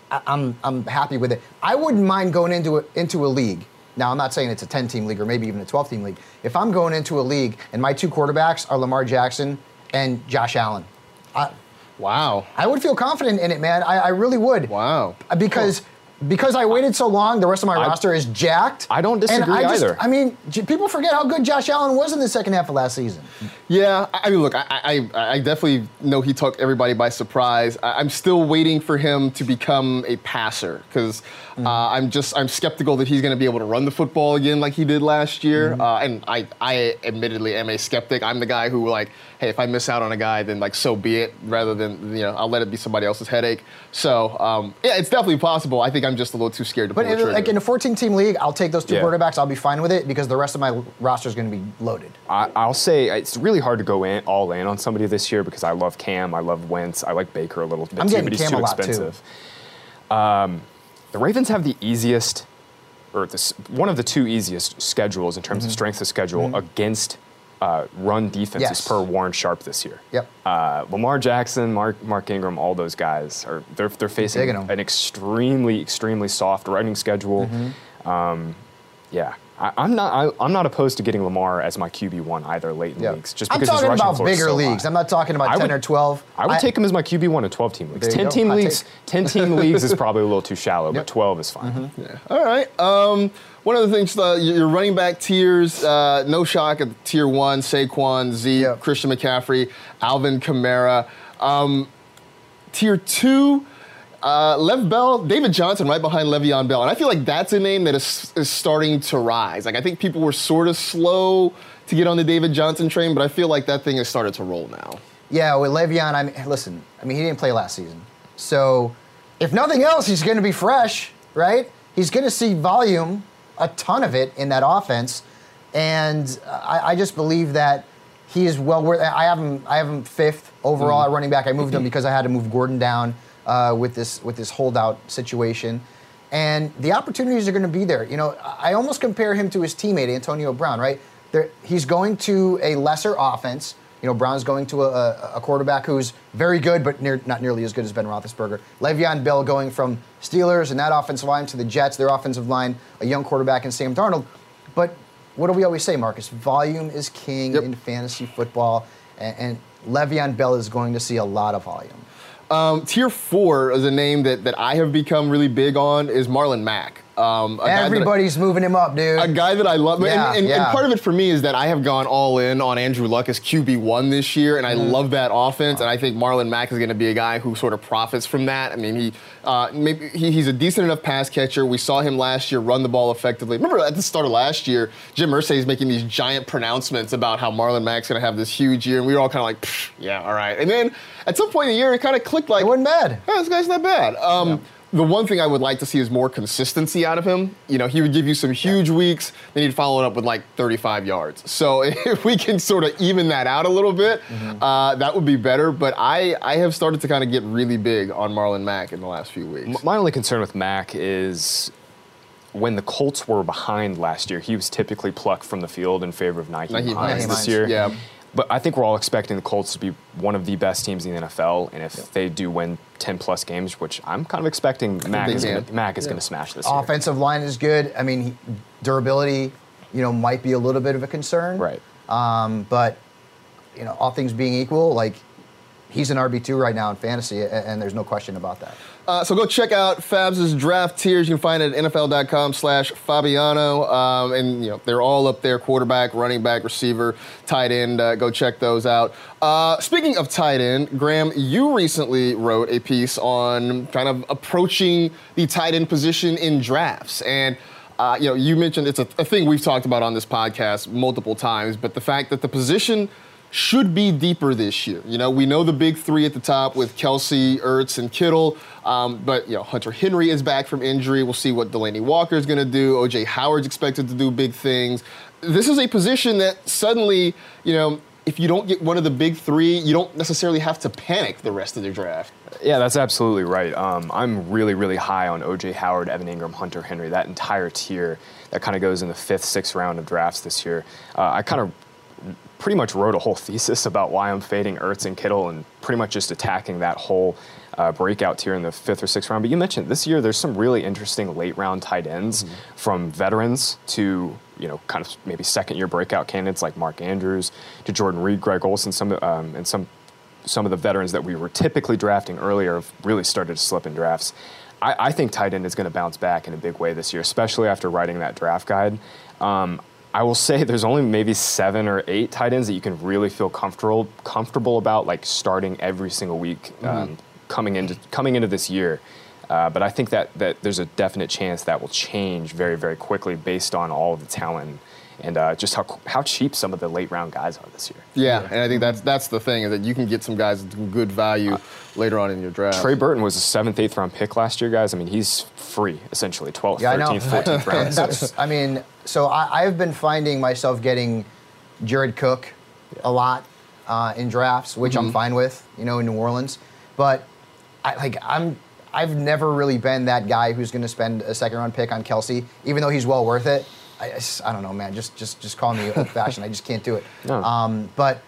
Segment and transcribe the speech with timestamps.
[0.10, 1.42] I, I'm I'm happy with it.
[1.62, 3.66] I wouldn't mind going into a, into a league.
[3.98, 6.04] Now I'm not saying it's a 10 team league or maybe even a 12 team
[6.04, 6.18] league.
[6.44, 9.58] If I'm going into a league and my two quarterbacks are Lamar Jackson
[9.94, 10.86] and Josh Allen,
[11.36, 11.52] I,
[12.02, 12.46] Wow.
[12.58, 13.84] I would feel confident in it, man.
[13.84, 14.70] I, I really would.
[14.70, 15.16] Wow.
[15.30, 15.84] Uh, Because
[16.28, 18.86] because I waited so long, the rest of my I- roster is jacked.
[18.92, 19.98] I don't And disagree I just- either.
[20.00, 20.38] I mean,
[20.68, 23.24] people forget how good Josh Allen was in the second half of last season.
[23.72, 27.78] Yeah, I I mean, look, I, I, I definitely know he took everybody by surprise.
[27.82, 31.68] I, I'm still waiting for him to become a passer because Mm-hmm.
[31.68, 34.38] uh, I'm just I'm skeptical that he's going to be able to run the football
[34.38, 35.72] again like he did last year.
[35.72, 35.82] Mm-hmm.
[35.82, 38.24] Uh, and I, I admittedly am a skeptic.
[38.24, 40.74] I'm the guy who like, hey, if I miss out on a guy, then like
[40.76, 41.34] so be it.
[41.44, 43.66] Rather than you know, I'll let it be somebody else's headache.
[43.92, 45.82] So um, yeah, it's definitely possible.
[45.82, 47.34] I think I'm just a little too scared to But pull the in, trigger.
[47.34, 49.02] like in a 14 team league, I'll take those two Yeah.
[49.02, 49.38] quarterbacks.
[49.38, 51.64] I'll be fine with it because the rest of my roster is going to be
[51.84, 52.14] loaded.
[52.30, 55.44] I, I'll say it's really hard to go in all in on somebody this year
[55.44, 58.22] because I love Cam, I love Wentz, I like Baker a little bit I'm too,
[58.22, 58.84] but he's Cam too lot, too.
[58.84, 59.22] expensive.
[60.10, 60.62] Um,
[61.12, 62.46] the Ravens have the easiest,
[63.14, 67.18] or this, one of the two easiest schedules in terms of strength of schedule against
[67.62, 68.62] uh, run defenses Mm-hmm.
[68.72, 68.88] Yes.
[68.88, 70.02] per Warren Sharp this year.
[70.12, 70.28] Yep.
[70.46, 75.80] Uh, Lamar Jackson, Mark Mark Ingram, all those guys are they're they're facing an extremely
[75.80, 77.46] extremely soft running schedule.
[77.48, 78.10] Mm-hmm.
[78.10, 78.56] Um,
[79.12, 79.36] yeah.
[79.62, 80.12] I, I'm not.
[80.40, 83.32] I, I'm not opposed to getting Lamar as my QB one either late in leagues.
[83.32, 84.82] Just because I'm talking about bigger so leagues.
[84.84, 84.88] high.
[84.88, 86.24] I'm not talking about I 10 would- or 12.
[86.38, 88.08] I would take him as my QB one in 12 team leagues.
[88.08, 88.30] 10 go.
[88.32, 88.84] team leagues.
[89.06, 90.96] 10 team leagues is probably a little too shallow, Yep.
[90.96, 91.92] but 12 is fine.
[91.96, 92.18] Yeah.
[92.32, 92.80] All right.
[92.80, 93.30] Um,
[93.64, 97.60] one of the things, uh, your running back tiers, uh, no shock at tier one,
[97.60, 98.80] Saquon, Z, Yep.
[98.80, 99.70] Christian McCaffrey,
[100.02, 101.08] Alvin Kamara.
[101.40, 101.88] Um,
[102.72, 103.66] tier two,
[104.24, 107.60] Uh, Lev Bell, David Johnson, right behind Le'Veon Bell, and I feel like that's a
[107.60, 109.66] name that is, is starting to rise.
[109.66, 111.54] Like I think people were sort of slow
[111.88, 114.34] to get on the David Johnson train, but I feel like that thing has started
[114.36, 115.00] to roll now.
[115.32, 118.02] Yeah, with Le'Veon, I mean, listen, I mean, he didn't play last season.
[118.36, 118.96] So,
[119.40, 121.72] if nothing else, he's going to be fresh, right?
[121.96, 123.24] He's going to see volume,
[123.58, 125.24] a ton of it in that offense.
[125.74, 127.86] And I, I just believe that
[128.28, 131.48] he is well worth I have him, I have him fifth overall at running back.
[131.48, 133.16] I moved him because I had to move Gordon down
[133.52, 135.82] uh, with, this, with this holdout situation.
[136.32, 138.06] And the opportunities are going to be there.
[138.06, 138.30] You know,
[138.68, 141.00] I almost compare him to his teammate, Antonio Brown, right?
[141.34, 143.76] There, he's going to a lesser offense.
[144.02, 147.64] You know, Brown's going to a, a quarterback who's very good, but near, not nearly
[147.66, 148.60] as good as Ben Roethlisberger.
[148.80, 152.78] Le'Veon Bell going from Steelers and that offensive line to the Jets, their offensive line,
[153.02, 154.26] a young quarterback in Sam Darnold.
[154.74, 154.96] But
[155.36, 156.30] what do we always say, Marcus?
[156.30, 157.64] Volume is king Yep.
[157.64, 158.88] in fantasy football,
[159.20, 162.02] and, and Le'Veon Bell is going to see a lot of volume.
[162.52, 166.28] Um, tier four is a name that, that I have become really big on is
[166.28, 167.01] Marlon Mack.
[167.18, 169.20] Um, guy I- Everybody's moving him up, dude.
[169.20, 170.02] a guy that I love.
[170.02, 170.64] Yeah, and, and, yeah.
[170.64, 173.06] and part of it for me is that I have gone all in on Andrew
[173.08, 174.92] Luck as QB1 this year, and I Mm-hmm.
[174.92, 175.82] love that offense.
[175.82, 178.26] And I think Marlon Mack is going to be a guy who sort of profits
[178.26, 178.72] from that.
[178.72, 181.66] I mean, he, uh, maybe he, he's a decent enough pass catcher.
[181.66, 183.58] We saw him last year run the ball effectively.
[183.58, 187.40] Remember at the start of last year, Jim Irsay is making these giant pronouncements about
[187.40, 189.44] how Marlon Mack's going to have this huge year, and we were all kind of
[189.46, 189.68] like,
[190.00, 190.58] yeah, all right.
[190.58, 190.96] And then
[191.28, 193.22] at some point in the year, it kind of clicked like, It wasn't bad.
[193.28, 194.16] yeah, this guy's not bad.
[194.16, 194.62] Um,
[194.94, 197.56] The one thing I would like to see is more consistency out of him.
[197.70, 200.26] You know, he would give you some huge weeks, then he'd follow it up with
[200.26, 201.50] like 35 yards.
[201.50, 204.62] So if we can sort of even that out a little bit, Mm-hmm.
[204.62, 205.72] uh, that would be better.
[205.72, 209.00] But I, I have started to kind of get really big on Marlon Mack in
[209.00, 209.82] the last few weeks.
[209.84, 211.72] My only concern with Mack is
[212.52, 216.12] when the Colts were behind last year, he was typically plucked from the field in
[216.12, 217.28] favor of Nyheim Hines.
[217.28, 217.66] this year.
[217.68, 217.96] yeah.
[218.34, 221.06] But I think we're all expecting the Colts to be one of the best teams
[221.06, 224.46] in the NFL, and if they do win 10 plus games, which I'm kind of
[224.46, 226.80] expecting Mack is, gonna, Mack is going to smash this year.
[226.80, 227.94] Offensive line is good.
[227.98, 228.38] I mean,
[228.84, 229.52] durability,
[229.94, 231.58] you know, might be a little bit of a concern.
[231.60, 231.82] Right.
[232.08, 232.98] Um, but
[233.76, 235.16] you know, all things being equal, like
[235.92, 238.76] he's an RB two right now in fantasy, a- and, there's no question about that.
[239.08, 241.28] Uh, so go check out Fabs' draft tiers.
[241.28, 243.84] You can find it at NFL.com slash Fabiano.
[243.86, 248.00] Um, and, you know, they're all up there quarterback, running back, receiver, tight end.
[248.00, 249.14] Uh, go check those out.
[249.42, 255.12] Uh, speaking of tight end, Graham, you recently wrote a piece on kind of approaching
[255.36, 257.22] the tight end position in drafts.
[257.22, 257.58] And,
[257.98, 260.88] uh, you know, you mentioned it's a, a thing we've talked about on this podcast
[260.88, 263.10] multiple times, but the fact that the position
[263.52, 265.02] should be deeper this year.
[265.06, 268.58] You know, we know the big three at the top with Kelce, Ertz, and Kittle.
[268.86, 271.22] Um, but you know, Hunter Henry is back from injury.
[271.22, 272.96] We'll see what Delanie Walker is going to do.
[272.96, 275.04] OJ Howard's expected to do big things.
[275.42, 279.10] This is a position that suddenly, you know, if you don't get one of the
[279.10, 282.32] big three, you don't necessarily have to panic the rest of the draft.
[282.62, 283.74] Yeah, that's absolutely right.
[283.74, 288.20] Um, I'm really, really high on OJ Howard, Evan Engram, Hunter Henry, that entire tier
[288.52, 290.86] that kind of goes in the fifth, sixth round of drafts this year.
[291.18, 291.72] Uh, I kind of
[292.62, 295.98] pretty much wrote a whole thesis about why I'm fading Ertz and Kittle and pretty
[295.98, 297.36] much just attacking that whole
[297.76, 299.42] uh, breakout tier in the fifth or sixth round.
[299.42, 302.46] But you mentioned this year there's some really interesting late round tight ends
[302.76, 307.52] from veterans to you know kind of maybe second year breakout candidates like Mark Andrews
[307.86, 309.88] to Jordan Reed, Greg Olsen, some um, and some
[310.46, 313.88] some of the veterans that we were typically drafting earlier have really started to slip
[313.88, 314.34] in drafts.
[314.84, 317.12] I, I think tight end is going to bounce back in a big way this
[317.12, 319.00] year, especially after writing that draft guide.
[319.40, 319.82] Um,
[320.14, 323.30] I will say there's only maybe seven or eight tight ends that you can really
[323.30, 328.70] feel comfortable comfortable about, like starting every single week um, coming into coming into this
[328.70, 329.00] year.
[329.50, 332.96] Uh, but I think that that there's a definite chance that will change very very
[332.96, 334.80] quickly based on all of the talent
[335.24, 338.04] and uh, just how how cheap some of the late round guys are this year.
[338.16, 340.64] Yeah, and I think that's that's the thing is that you can get some guys
[340.64, 341.58] at good value
[341.96, 342.82] later on in your draft.
[342.82, 344.94] Trey Burton was a seventh, eighth round pick last year, guys.
[344.94, 347.94] I mean, he's free essentially, 12th, Yeah, 13th, 14th round.
[347.94, 351.26] That's, I mean, so I, I've been finding myself getting
[351.84, 352.54] Jared Cook
[353.04, 353.46] a lot
[353.88, 355.08] uh, in drafts, which Mm-hmm.
[355.08, 356.58] I'm fine with, you know, in New Orleans.
[356.98, 357.24] But
[357.84, 358.58] I, like I'm,
[358.94, 362.04] I've never really been that guy who's going to spend a second round pick on
[362.04, 363.66] Kelce, even though he's well worth it.
[364.00, 364.94] I, I I don't know, man.
[364.94, 366.44] Just, just, just call me old fashioned.
[366.46, 367.04] I just can't do it.
[367.26, 367.42] No.
[367.44, 368.22] Um, but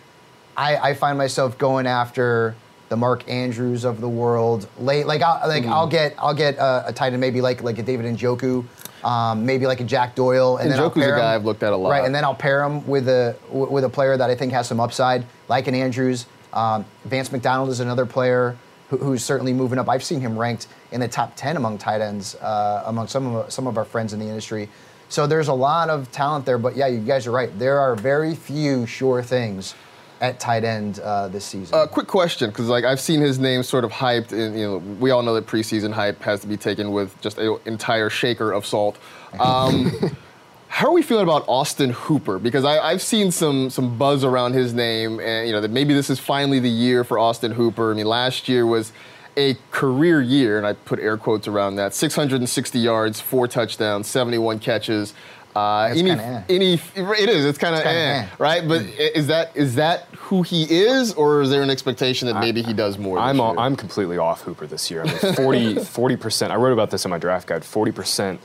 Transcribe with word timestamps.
I, 0.56 0.78
I 0.78 0.94
find 0.94 1.18
myself 1.18 1.58
going 1.58 1.86
after 1.88 2.56
the 2.90 2.96
Mark 2.96 3.28
Andrews 3.28 3.86
of 3.86 4.00
the 4.02 4.10
world 4.10 4.68
late. 4.80 5.08
Like, 5.08 5.22
I'll, 5.22 5.48
like 5.48 5.66
I'll 5.66 5.88
get, 5.88 6.14
I'll 6.18 6.34
get 6.36 6.58
a, 6.58 6.86
a 6.88 6.94
tight 6.94 7.12
end, 7.14 7.20
maybe 7.22 7.42
like 7.42 7.64
like 7.64 7.80
a 7.80 7.84
David 7.84 8.06
Njoku, 8.16 8.64
um, 9.04 9.46
maybe 9.46 9.66
like 9.68 9.80
a 9.82 9.84
Jack 9.84 10.16
Doyle, 10.16 10.58
and 10.58 10.72
then 10.72 10.80
I'll 10.80 10.90
Njoku's 10.90 10.98
a 10.98 11.00
pair 11.02 11.18
guy 11.18 11.34
him- 11.34 11.42
I've 11.42 11.46
looked 11.46 11.64
at 11.64 11.74
a 11.74 11.76
lot. 11.76 11.90
Right, 11.90 12.06
and 12.06 12.14
then 12.14 12.24
I'll 12.24 12.36
pair 12.36 12.64
him 12.64 12.86
with 12.88 13.08
a 13.08 13.36
with 13.52 13.84
a 13.84 13.90
player 13.90 14.16
that 14.18 14.30
I 14.30 14.36
think 14.36 14.54
has 14.54 14.68
some 14.68 14.80
upside, 14.80 15.26
like 15.48 15.68
an 15.68 15.76
Andrews. 15.76 16.26
Um, 16.54 16.86
Vance 17.06 17.32
McDonald 17.32 17.70
is 17.70 17.80
another 17.80 18.06
player 18.06 18.56
who, 18.90 18.98
who's 18.98 19.24
certainly 19.24 19.54
moving 19.54 19.80
up. 19.80 19.90
I've 19.90 20.04
seen 20.04 20.22
him 20.22 20.38
ranked 20.38 20.68
in 20.92 21.02
the 21.02 21.08
top 21.08 21.34
ten 21.36 21.58
among 21.58 21.78
tight 21.80 22.02
ends 22.02 22.36
uh, 22.36 22.84
among 22.86 23.08
some 23.08 23.36
of 23.36 23.52
some 23.52 23.68
of 23.68 23.78
our 23.78 23.86
friends 23.86 24.14
in 24.14 24.20
the 24.20 24.28
industry. 24.28 24.70
So 25.10 25.28
there's 25.28 25.48
a 25.48 25.54
lot 25.54 25.90
of 25.90 26.12
talent 26.12 26.46
there. 26.46 26.58
But 26.58 26.76
yeah, 26.76 26.88
you 26.88 27.00
guys 27.00 27.28
are 27.28 27.32
right. 27.32 27.58
There 27.60 27.80
are 27.80 27.96
very 27.96 28.36
few 28.36 28.86
sure 28.86 29.22
things 29.22 29.76
at 30.24 30.40
tight 30.40 30.64
end 30.64 31.00
uh, 31.00 31.28
this 31.28 31.44
season. 31.44 31.78
Uh, 31.78 31.86
quick 31.86 32.08
question, 32.08 32.50
because 32.50 32.70
like 32.70 32.86
I've 32.86 33.02
seen 33.02 33.20
his 33.20 33.38
name 33.38 33.62
sort 33.62 33.84
of 33.84 33.92
hyped, 33.92 34.32
and 34.32 34.58
you 34.58 34.66
know 34.66 34.78
we 34.78 35.12
all 35.12 35.22
know 35.22 35.34
that 35.34 35.46
preseason 35.46 35.92
hype 35.92 36.22
has 36.24 36.40
to 36.40 36.48
be 36.48 36.56
taken 36.56 36.94
with 36.94 37.20
just 37.20 37.38
an 37.38 37.58
entire 37.66 38.10
shaker 38.10 38.54
of 38.54 38.66
salt. 38.66 38.98
Um, 39.38 39.92
how 40.70 40.88
are 40.88 40.94
we 40.94 41.02
feeling 41.02 41.26
about 41.26 41.44
Austin 41.48 41.90
Hooper? 41.90 42.40
Because 42.40 42.64
I, 42.64 42.80
I've 42.80 43.02
seen 43.02 43.32
some 43.32 43.70
some 43.70 43.98
buzz 43.98 44.24
around 44.24 44.54
his 44.54 44.74
name, 44.74 45.20
and 45.20 45.46
you 45.46 45.54
know 45.54 45.60
that 45.60 45.72
maybe 45.72 45.94
this 45.94 46.10
is 46.10 46.20
finally 46.20 46.60
the 46.60 46.70
year 46.70 47.04
for 47.04 47.20
Austin 47.20 47.52
Hooper. 47.52 47.92
I 47.92 47.96
mean, 47.96 48.06
last 48.06 48.48
year 48.48 48.66
was 48.66 48.94
a 49.36 49.58
career 49.72 50.22
year, 50.22 50.58
and 50.58 50.66
I 50.66 50.72
put 50.72 51.00
air 51.00 51.18
quotes 51.18 51.50
around 51.50 51.76
that. 51.76 51.94
660 51.94 52.80
yards, 52.80 53.20
four 53.20 53.48
touchdowns, 53.50 54.08
71 54.08 54.60
catches. 54.60 55.14
Uh, 55.56 55.84
any, 55.92 56.10
kinda 56.10 56.24
eh. 56.24 56.42
any, 56.50 56.74
it 56.96 57.30
is. 57.30 57.46
It's 57.46 57.58
kind 57.58 57.76
of 57.76 57.82
eh, 57.82 57.90
eh. 57.90 58.28
right? 58.40 58.68
But 58.68 58.82
i- 58.82 59.12
is 59.16 59.28
that 59.28 59.52
is 59.56 59.76
that 59.76 60.06
who 60.18 60.42
he 60.42 60.64
is, 60.64 61.14
or 61.14 61.42
is 61.42 61.50
there 61.50 61.62
an 61.62 61.70
expectation 61.70 62.28
that 62.28 62.40
maybe 62.40 62.62
he 62.64 62.74
does 62.74 62.98
more? 62.98 63.20
I'm 63.20 63.40
all? 63.40 63.60
I'm 63.60 63.76
completely 63.76 64.18
off 64.18 64.42
Hooper 64.42 64.66
this 64.68 64.90
year. 64.90 65.04
I 65.06 65.52
mean, 65.52 65.80
40 65.86 66.16
percent. 66.18 66.52
I 66.52 66.56
wrote 66.56 66.74
about 66.74 66.90
this 66.92 67.06
in 67.06 67.12
my 67.12 67.18
draft 67.20 67.48
guide. 67.48 67.64
Forty 67.64 67.92
percent 67.92 68.40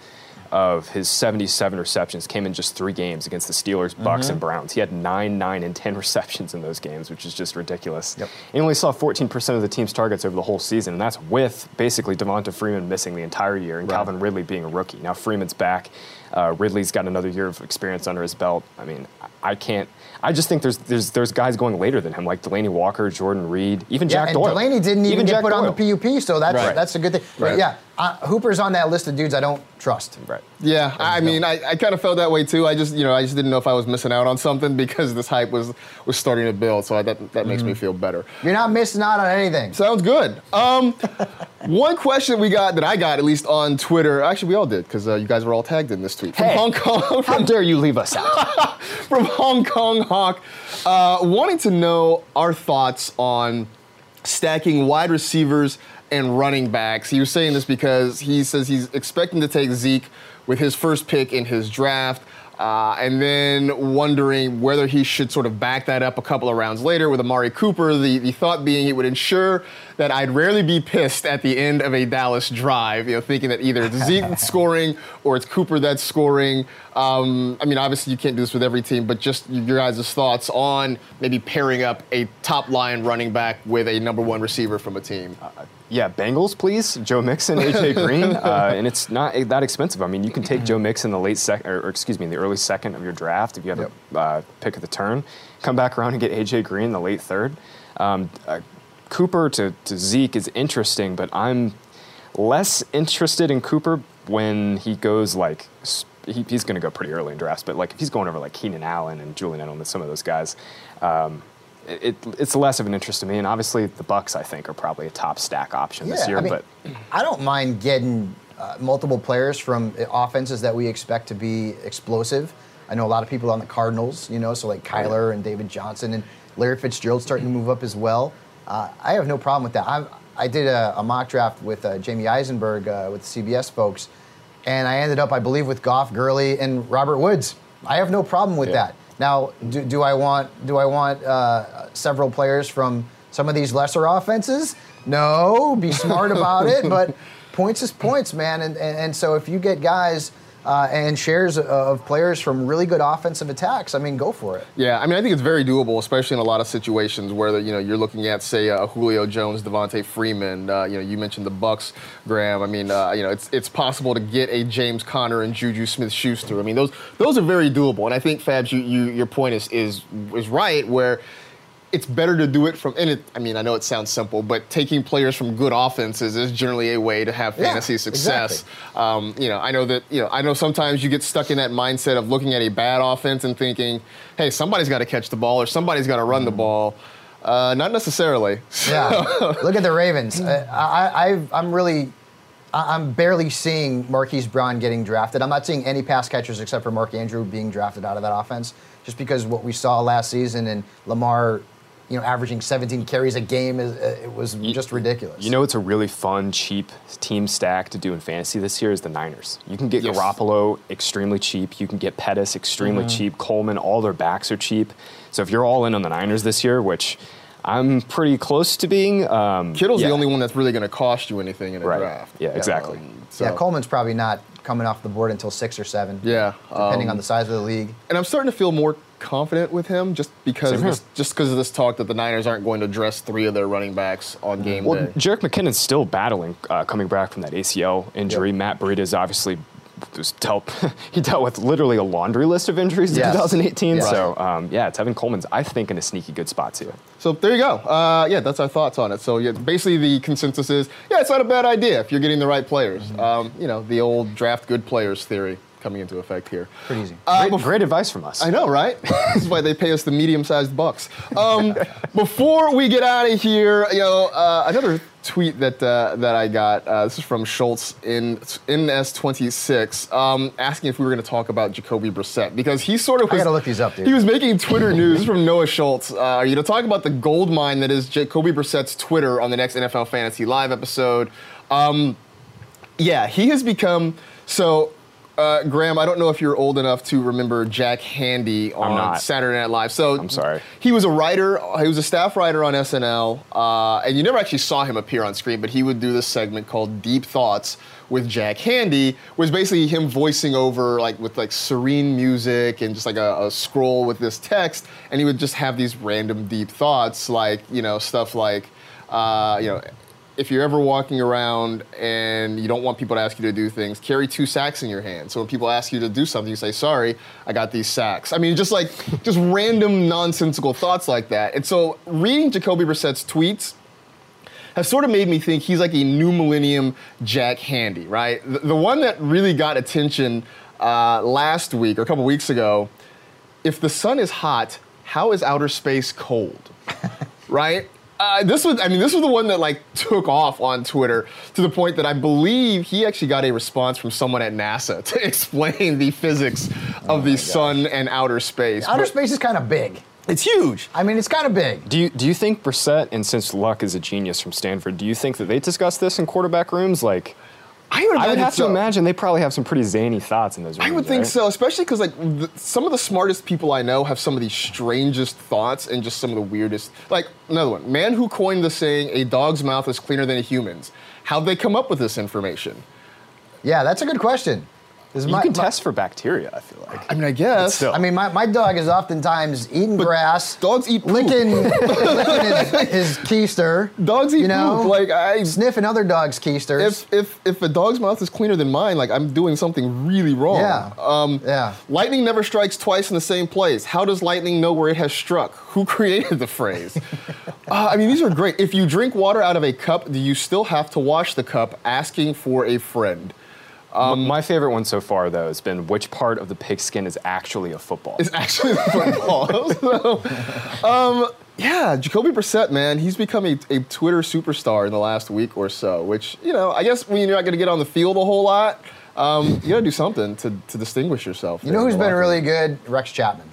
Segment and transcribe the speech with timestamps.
[0.50, 4.32] of his 77 receptions came in just three games against the Steelers, Bucks, Mm-hmm.
[4.32, 4.72] and Browns.
[4.72, 8.16] He had nine, nine, and 10 receptions in those games, which is just ridiculous.
[8.18, 8.30] Yep.
[8.54, 11.68] He only saw 14% of the team's targets over the whole season, and that's with
[11.76, 13.96] basically Devonta Freeman missing the entire year and Right.
[13.96, 14.96] Calvin Ridley being a rookie.
[15.02, 15.90] Now Freeman's back.
[16.32, 18.64] Uh, Ridley's got another year of experience under his belt.
[18.78, 19.06] I mean,
[19.42, 19.88] I can't.
[20.20, 23.48] I just think there's there's there's guys going later than him, like Delanie Walker, Jordan
[23.48, 24.54] Reed, even yeah, Jack and Doyle.
[24.54, 26.74] Delanie didn't even, get Jack put on the PUP, so that's Right.
[26.74, 27.22] that's a good thing.
[27.38, 27.58] But Right.
[27.58, 30.18] yeah, uh, Hooper's on that list of dudes I don't trust.
[30.26, 30.42] Right.
[30.58, 32.66] Yeah, I mean, I, I kind of felt that way too.
[32.66, 34.76] I just, you know, I just didn't know if I was missing out on something
[34.76, 35.72] because this hype was
[36.04, 36.84] was starting to build.
[36.84, 38.24] So I, that that makes me feel better.
[38.42, 39.72] You're not missing out on anything.
[39.72, 40.42] Sounds good.
[40.52, 40.94] Um,
[41.66, 44.20] one question we got that I got at least on Twitter.
[44.20, 46.46] Actually, we all did because uh, you guys were all tagged in this tweet from
[46.46, 46.56] Hey.
[46.56, 47.02] Hong Kong.
[47.02, 48.80] How From, dare you leave us out?
[49.08, 50.42] from Hong Kong Hawk,
[50.84, 53.66] uh, wanting to know our thoughts on
[54.24, 55.78] stacking wide receivers
[56.10, 57.10] and running backs.
[57.10, 60.06] He was saying this because he says he's expecting to take Zeke
[60.46, 62.22] with his first pick in his draft.
[62.58, 66.56] Uh, and then wondering whether he should sort of back that up a couple of
[66.56, 67.96] rounds later with Amari Cooper.
[67.96, 69.62] The, the thought being it would ensure
[69.96, 73.48] that I'd rarely be pissed at the end of a Dallas drive, you know, thinking
[73.50, 76.66] that either it's Zeke scoring or it's Cooper that's scoring.
[76.96, 80.12] Um, I mean, obviously you can't do this with every team, but just your guys'
[80.12, 84.80] thoughts on maybe pairing up a top line running back with a number one receiver
[84.80, 85.36] from a team.
[85.88, 86.96] Yeah, Bengals, please.
[87.02, 90.02] Joe Mixon, AJ Green, uh, and it's not that expensive.
[90.02, 92.24] I mean, you can take Joe Mixon in the late second, or, or excuse me,
[92.26, 93.92] in the early second of your draft if you have Yep.
[94.14, 95.24] a uh, pick of the turn.
[95.62, 97.56] Come back around and get AJ Green in the late third.
[97.96, 98.60] Um, uh,
[99.08, 101.74] Cooper to, to Zeke is interesting, but I'm
[102.36, 105.66] less interested in Cooper when he goes like
[106.26, 108.38] he, he's going to go pretty early in drafts, but like if he's going over
[108.38, 110.56] like Keenan Allen and Julian Edelman, some of those guys,
[111.00, 111.42] um,
[111.88, 113.38] it, it's less of an interest to me.
[113.38, 116.38] And obviously, the Bucks I think are probably a top stack option this year.
[116.38, 116.64] I mean, but
[117.10, 121.70] I don't mind getting uh, multiple players from uh, offenses that we expect to be
[121.84, 122.52] explosive.
[122.90, 125.44] I know a lot of people on the Cardinals, you know, so like Kyler and
[125.44, 126.22] David Johnson and
[126.56, 128.32] Larry Fitzgerald starting to move up as well.
[128.66, 129.86] Uh, I have no problem with that.
[129.86, 133.70] I, I did a, a mock draft with uh, Jamey Eisenberg uh, with the CBS
[133.70, 134.08] folks,
[134.66, 137.56] and I ended up, I believe, with Goff, Gurley, and Robert Woods.
[137.86, 138.86] I have no problem with Yeah.
[138.88, 138.94] that.
[139.18, 143.72] Now, do, do I want do I want uh, several players from some of these
[143.72, 144.76] lesser offenses?
[145.06, 146.88] No, be smart about it.
[146.88, 147.16] But
[147.52, 148.62] points is points, man.
[148.62, 150.32] And, and and so if you get guys
[150.68, 154.66] uh, and shares of players from really good offensive attacks, I mean, go for it.
[154.76, 157.58] Yeah, I mean, I think it's very doable, especially in a lot of situations where
[157.58, 160.68] you know you're looking at, say, uh, Julio Jones, Devonta Freeman.
[160.68, 161.94] Uh, you know, you mentioned the Bucks,
[162.26, 162.62] Graham.
[162.62, 165.86] I mean, uh, you know, it's it's possible to get a James Conner and Juju
[165.86, 166.60] Smith-Schuster.
[166.60, 169.54] I mean, those those are very doable, and I think Fabs, you, you your point
[169.54, 170.02] is is
[170.34, 171.20] is right where.
[171.90, 174.42] It's better to do it from, and it, I mean, I know it sounds simple,
[174.42, 178.60] but taking players from good offenses is generally a way to have Yeah, fantasy success.
[178.62, 179.00] exactly.
[179.00, 180.28] Um, you know, I know that you know.
[180.30, 183.44] I know sometimes you get stuck in that mindset of looking at a bad offense
[183.44, 184.02] and thinking,
[184.36, 186.94] "Hey, somebody's got to catch the ball or somebody's got to run the ball."
[187.42, 188.58] Uh, not necessarily.
[188.90, 189.08] Yeah,
[189.62, 190.40] look at the Ravens.
[190.42, 192.12] I, I, I've, I'm really,
[192.74, 195.40] I'm barely seeing Marquise Brown getting drafted.
[195.40, 198.34] I'm not seeing any pass catchers except for Mark Andrew being drafted out of that
[198.36, 198.74] offense,
[199.04, 201.62] just because what we saw last season and Lamar,
[202.08, 205.44] you know, averaging 17 carries a game is uh, it was just ridiculous.
[205.44, 206.90] You know, it's a really fun, cheap
[207.20, 209.58] team stack to do in fantasy this year is the Niners.
[209.66, 210.16] You can get Yes.
[210.16, 211.80] Garoppolo extremely cheap.
[211.80, 213.16] You can get Pettis extremely Mm-hmm.
[213.16, 213.38] cheap.
[213.38, 214.92] Coleman, all their backs are cheap.
[215.30, 217.18] So if you're all in on the Niners this year, which
[217.64, 220.08] I'm pretty close to being, um, Kittle's yeah.
[220.08, 221.98] the only one that's really going to cost you anything in a Right.
[221.98, 222.34] draft.
[222.38, 222.98] Yeah, exactly.
[223.30, 226.20] so- yeah, Coleman's probably not coming off the board until six or seven.
[226.22, 227.94] Yeah, depending um, on the size of the league.
[228.08, 231.50] and I'm starting to feel more confident with him just because of this, just because
[231.50, 234.36] of this talk that the Niners aren't going to dress three of their running backs
[234.42, 235.12] on game Well, day.
[235.16, 238.52] Jerick McKinnon's still battling, uh, coming back from that ACL injury.
[238.52, 239.58] Matt Breida's obviously
[240.16, 240.70] was dealt,
[241.12, 243.96] he dealt with literally a laundry list of injuries in 2018.
[243.96, 244.10] Yes.
[244.10, 246.92] So, um, yeah, Tevin Coleman's, I think, in a sneaky good spot too.
[247.18, 247.76] So there you go.
[247.76, 249.20] Uh, yeah, that's our thoughts on it.
[249.20, 252.38] So yeah, basically the consensus is, yeah, it's not a bad idea if you're getting
[252.38, 253.02] the right players.
[253.02, 253.20] Mm-hmm.
[253.20, 255.58] Um, you know, the old draft good players theory.
[255.80, 256.68] Coming into effect here.
[256.86, 257.16] Pretty easy.
[257.26, 258.42] Uh, Great, great advice from us.
[258.42, 259.00] I know, right?
[259.02, 261.08] That's why they pay us the medium-sized bucks.
[261.36, 261.74] Um,
[262.14, 266.48] before we get out of here, you know, uh, another tweet that uh, that I
[266.48, 266.86] got.
[266.86, 271.48] Uh, this is from Schultz in NS26, um, asking if we were going to talk
[271.48, 274.06] about Jacoby Brissett because he sort of I gotta look these up, dude.
[274.06, 276.10] He was making Twitter news from Noah Schultz.
[276.10, 279.40] Uh, are you going to talk about the gold mine that is Jacoby Brissett's Twitter
[279.40, 281.30] on the next NFL Fantasy Live episode?
[281.70, 282.16] Um,
[282.98, 284.14] yeah, he has become
[284.46, 284.92] so.
[285.38, 289.16] Uh, Graham, I don't know if you're old enough to remember Jack Handey on.
[289.20, 289.92] Saturday Night Live.
[289.92, 290.60] So I'm sorry.
[290.80, 291.60] He was a writer.
[291.78, 295.22] He was a staff writer on SNL, uh, and you never actually saw him appear
[295.22, 295.60] on screen.
[295.60, 297.76] But he would do this segment called Deep Thoughts
[298.10, 303.06] with Jack Handey, was basically him voicing over like with like serene music and just
[303.06, 306.68] like a, a scroll with this text, and he would just have these random deep
[306.68, 308.64] thoughts, like you know stuff like,
[309.08, 309.82] uh, you know
[310.38, 313.68] if you're ever walking around and you don't want people to ask you to do
[313.68, 315.30] things, carry two sacks in your hand.
[315.32, 318.32] So when people ask you to do something, you say, "Sorry, I got these sacks."
[318.32, 318.90] I mean, just like
[319.24, 321.54] just random nonsensical thoughts like that.
[321.54, 323.74] And so reading Jacoby Brissett's tweets
[324.76, 328.40] has sort of made me think he's like a new millennium Jack Handey, right?
[328.50, 330.44] The, the one that really got attention
[330.78, 332.88] uh, last week or a couple weeks ago.
[333.64, 336.70] If the sun is hot, how is outer space cold?
[337.48, 337.88] right?
[338.20, 341.26] Uh, this was, I mean, this was the one that like took off on Twitter
[341.54, 345.04] to the point that I believe he actually got a response from someone at NASA
[345.12, 346.68] to explain the physics
[347.08, 348.86] of the sun and outer space.
[348.88, 350.02] Outer But space is kind of big.
[350.26, 350.90] It's huge.
[350.94, 351.88] I mean, it's kind of big.
[351.88, 355.06] Do you do you think Brissett and since Luck is a genius from Stanford, do
[355.06, 357.02] you think that they discuss this in quarterback rooms?
[357.02, 357.34] Like,
[357.90, 358.64] I would, I would have so.
[358.64, 360.90] to imagine they probably have some pretty zany thoughts in those rooms.
[360.90, 361.26] I would think right?
[361.26, 364.40] so, especially because like the, some of the smartest people I know have some of
[364.40, 366.90] the strangest thoughts and just some of the weirdest.
[367.08, 370.42] Like another one, man who coined the saying "a dog's mouth is cleaner than a
[370.42, 370.92] human's."
[371.24, 372.82] How'd they come up with this information?
[373.62, 374.66] Yeah, that's a good question.
[375.26, 376.50] You my- can my- test for bacteria.
[376.54, 377.10] I feel like.
[377.10, 377.82] I mean, I guess.
[377.82, 381.12] I mean, my, my dog is oftentimes eating grass, dogs eat poop.
[381.12, 383.90] licking, licking his, his keister.
[384.04, 384.90] dogs eat you know, poop.
[384.90, 386.86] Like I, sniffing other dogs' keisters.
[386.86, 390.34] if if if a dog's mouth is cleaner than mine, like I'm doing something really
[390.34, 390.60] wrong.
[390.60, 390.92] Yeah.
[390.98, 391.74] Um, Yeah.
[391.88, 393.84] Lightning never strikes twice in the same place.
[393.84, 395.54] How does lightning know where it has struck?
[395.72, 396.96] Who created the phrase?
[397.70, 398.56] uh, I mean, these are great.
[398.58, 401.44] If you drink water out of a cup, do you still have to wash the
[401.44, 401.78] cup?
[401.84, 403.32] Asking for a friend.
[403.94, 407.18] M- My favorite one so far, though, has been which part of the pigskin is
[407.24, 408.16] actually a football.
[408.18, 409.70] It's actually a football.
[409.74, 415.30] so, um, yeah, Jacoby Brissett, man, he's become a, a Twitter superstar in the last
[415.30, 416.02] week or so.
[416.04, 418.24] Which you know, I guess when you're not going to get on the field a
[418.24, 418.80] whole lot,
[419.16, 421.64] um, you got to do something to, to distinguish yourself.
[421.64, 422.78] you know who's been really good?
[422.88, 423.48] Rex Chapman.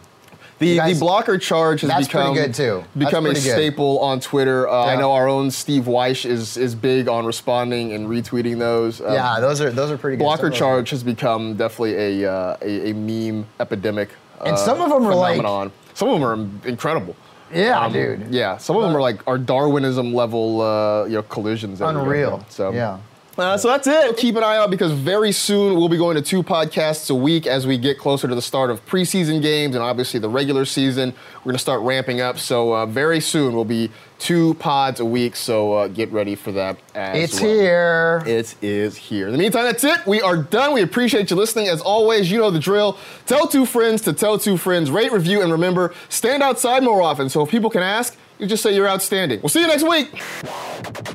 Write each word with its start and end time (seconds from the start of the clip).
The, 0.60 0.78
guys- 0.78 0.98
the 0.98 1.06
blocker 1.06 1.38
charge 1.38 1.82
has 1.82 1.90
That's 1.90 2.08
pretty 2.08 2.30
become 2.30 2.34
good, 2.46 2.54
too. 2.54 2.84
That's 2.96 3.10
become 3.12 3.26
a 3.26 3.36
staple 3.36 4.00
on 4.00 4.20
Twitter. 4.22 4.68
Uh, 4.70 4.86
I 4.86 4.96
know 4.96 5.12
our 5.12 5.28
own 5.28 5.52
Steve 5.52 5.84
Wyche 5.84 6.26
is 6.26 6.56
is 6.56 6.76
big 6.76 7.10
on 7.10 7.26
responding 7.26 7.92
and 7.94 8.08
retweeting 8.08 8.58
those. 8.60 9.02
Um, 9.02 9.14
yeah, 9.14 9.40
those 9.42 9.60
are 9.60 9.70
those 9.70 9.92
are 9.92 9.98
pretty 9.98 10.16
good. 10.18 10.24
blocker 10.24 10.50
charge 10.50 10.90
has 10.92 11.04
become 11.04 11.56
definitely 11.56 12.24
a 12.24 12.32
uh, 12.32 12.58
a, 12.62 12.92
a 12.92 12.94
meme 12.94 13.46
epidemic. 13.60 14.10
And 14.40 14.54
uh, 14.54 14.56
some 14.56 14.80
of 14.82 14.92
'em 14.92 15.06
are 15.06 15.16
like- 15.16 15.72
some 15.94 16.10
of 16.10 16.20
them 16.20 16.24
are 16.24 16.68
incredible. 16.68 17.16
Yeah, 17.54 17.80
Um, 17.86 17.94
dude. 17.94 18.28
Yeah, 18.34 18.58
some 18.58 18.76
of 18.76 18.82
them 18.84 18.96
are 18.96 19.02
like 19.02 19.22
are 19.28 19.38
Darwinism 19.38 20.14
level, 20.14 20.62
uh, 20.62 21.06
you 21.06 21.16
know, 21.16 21.22
collisions. 21.24 21.80
Unreal. 21.82 22.38
from. 22.40 22.46
So 22.50 22.72
Yeah. 22.72 22.98
Uh, 23.38 23.58
so 23.58 23.68
that's 23.68 23.86
it. 23.88 24.16
Keep 24.18 24.36
an 24.38 24.44
eye 24.44 24.58
out 24.58 24.70
because 24.72 24.92
very 24.92 25.32
soon 25.32 25.76
we'll 25.76 25.90
be 25.90 25.98
going 25.98 26.16
to 26.16 26.22
two 26.22 26.42
podcasts 26.42 27.10
a 27.10 27.16
week 27.16 27.46
as 27.48 27.68
we 27.68 27.78
get 27.78 27.98
closer 27.98 28.28
to 28.28 28.36
the 28.36 28.42
start 28.42 28.70
of 28.70 28.86
preseason 28.86 29.42
games 29.42 29.76
and 29.76 29.84
obviously 29.84 30.20
the 30.20 30.30
regular 30.30 30.64
season. 30.66 31.14
We're 31.40 31.44
going 31.52 31.56
to 31.56 31.60
start 31.60 31.82
ramping 31.82 32.22
up. 32.22 32.40
So 32.40 32.74
uh, 32.74 32.86
very 32.86 33.20
soon 33.20 33.54
we'll 33.54 33.66
be 33.66 33.92
two 34.20 34.54
pods 34.56 35.00
a 35.02 35.06
week. 35.06 35.36
So 35.36 35.74
uh, 35.74 35.88
get 35.90 36.12
ready 36.12 36.36
for 36.36 36.52
that 36.54 36.78
as 36.96 37.24
It's 37.34 37.42
well. 37.42 37.50
here. 37.52 38.24
It 38.26 38.56
is 38.62 38.96
here. 38.96 39.26
In 39.28 39.34
the 39.34 39.38
meantime, 39.38 39.66
that's 39.66 39.84
it. 39.84 40.06
We 40.08 40.22
are 40.22 40.38
done. 40.38 40.74
We 40.74 40.82
appreciate 40.82 41.30
you 41.30 41.36
listening. 41.36 41.68
As 41.68 41.82
always, 41.82 42.32
you 42.32 42.38
know 42.38 42.52
the 42.52 42.60
drill. 42.60 42.98
Tell 43.26 43.48
two 43.48 43.66
friends 43.66 44.02
to 44.04 44.14
tell 44.14 44.40
two 44.40 44.56
friends. 44.58 44.90
Rate, 44.90 45.12
review, 45.12 45.42
and 45.42 45.52
remember, 45.52 45.94
stand 46.10 46.42
outside 46.42 46.84
more 46.84 47.02
often. 47.02 47.28
So 47.30 47.42
if 47.44 47.50
people 47.50 47.70
can 47.70 47.84
ask, 47.84 48.16
you 48.40 48.48
just 48.48 48.64
say 48.64 48.74
you're 48.74 48.88
outstanding. 48.90 49.42
We'll 49.42 49.50
see 49.50 49.62
you 49.62 49.68
next 49.68 49.84
week. 49.88 51.15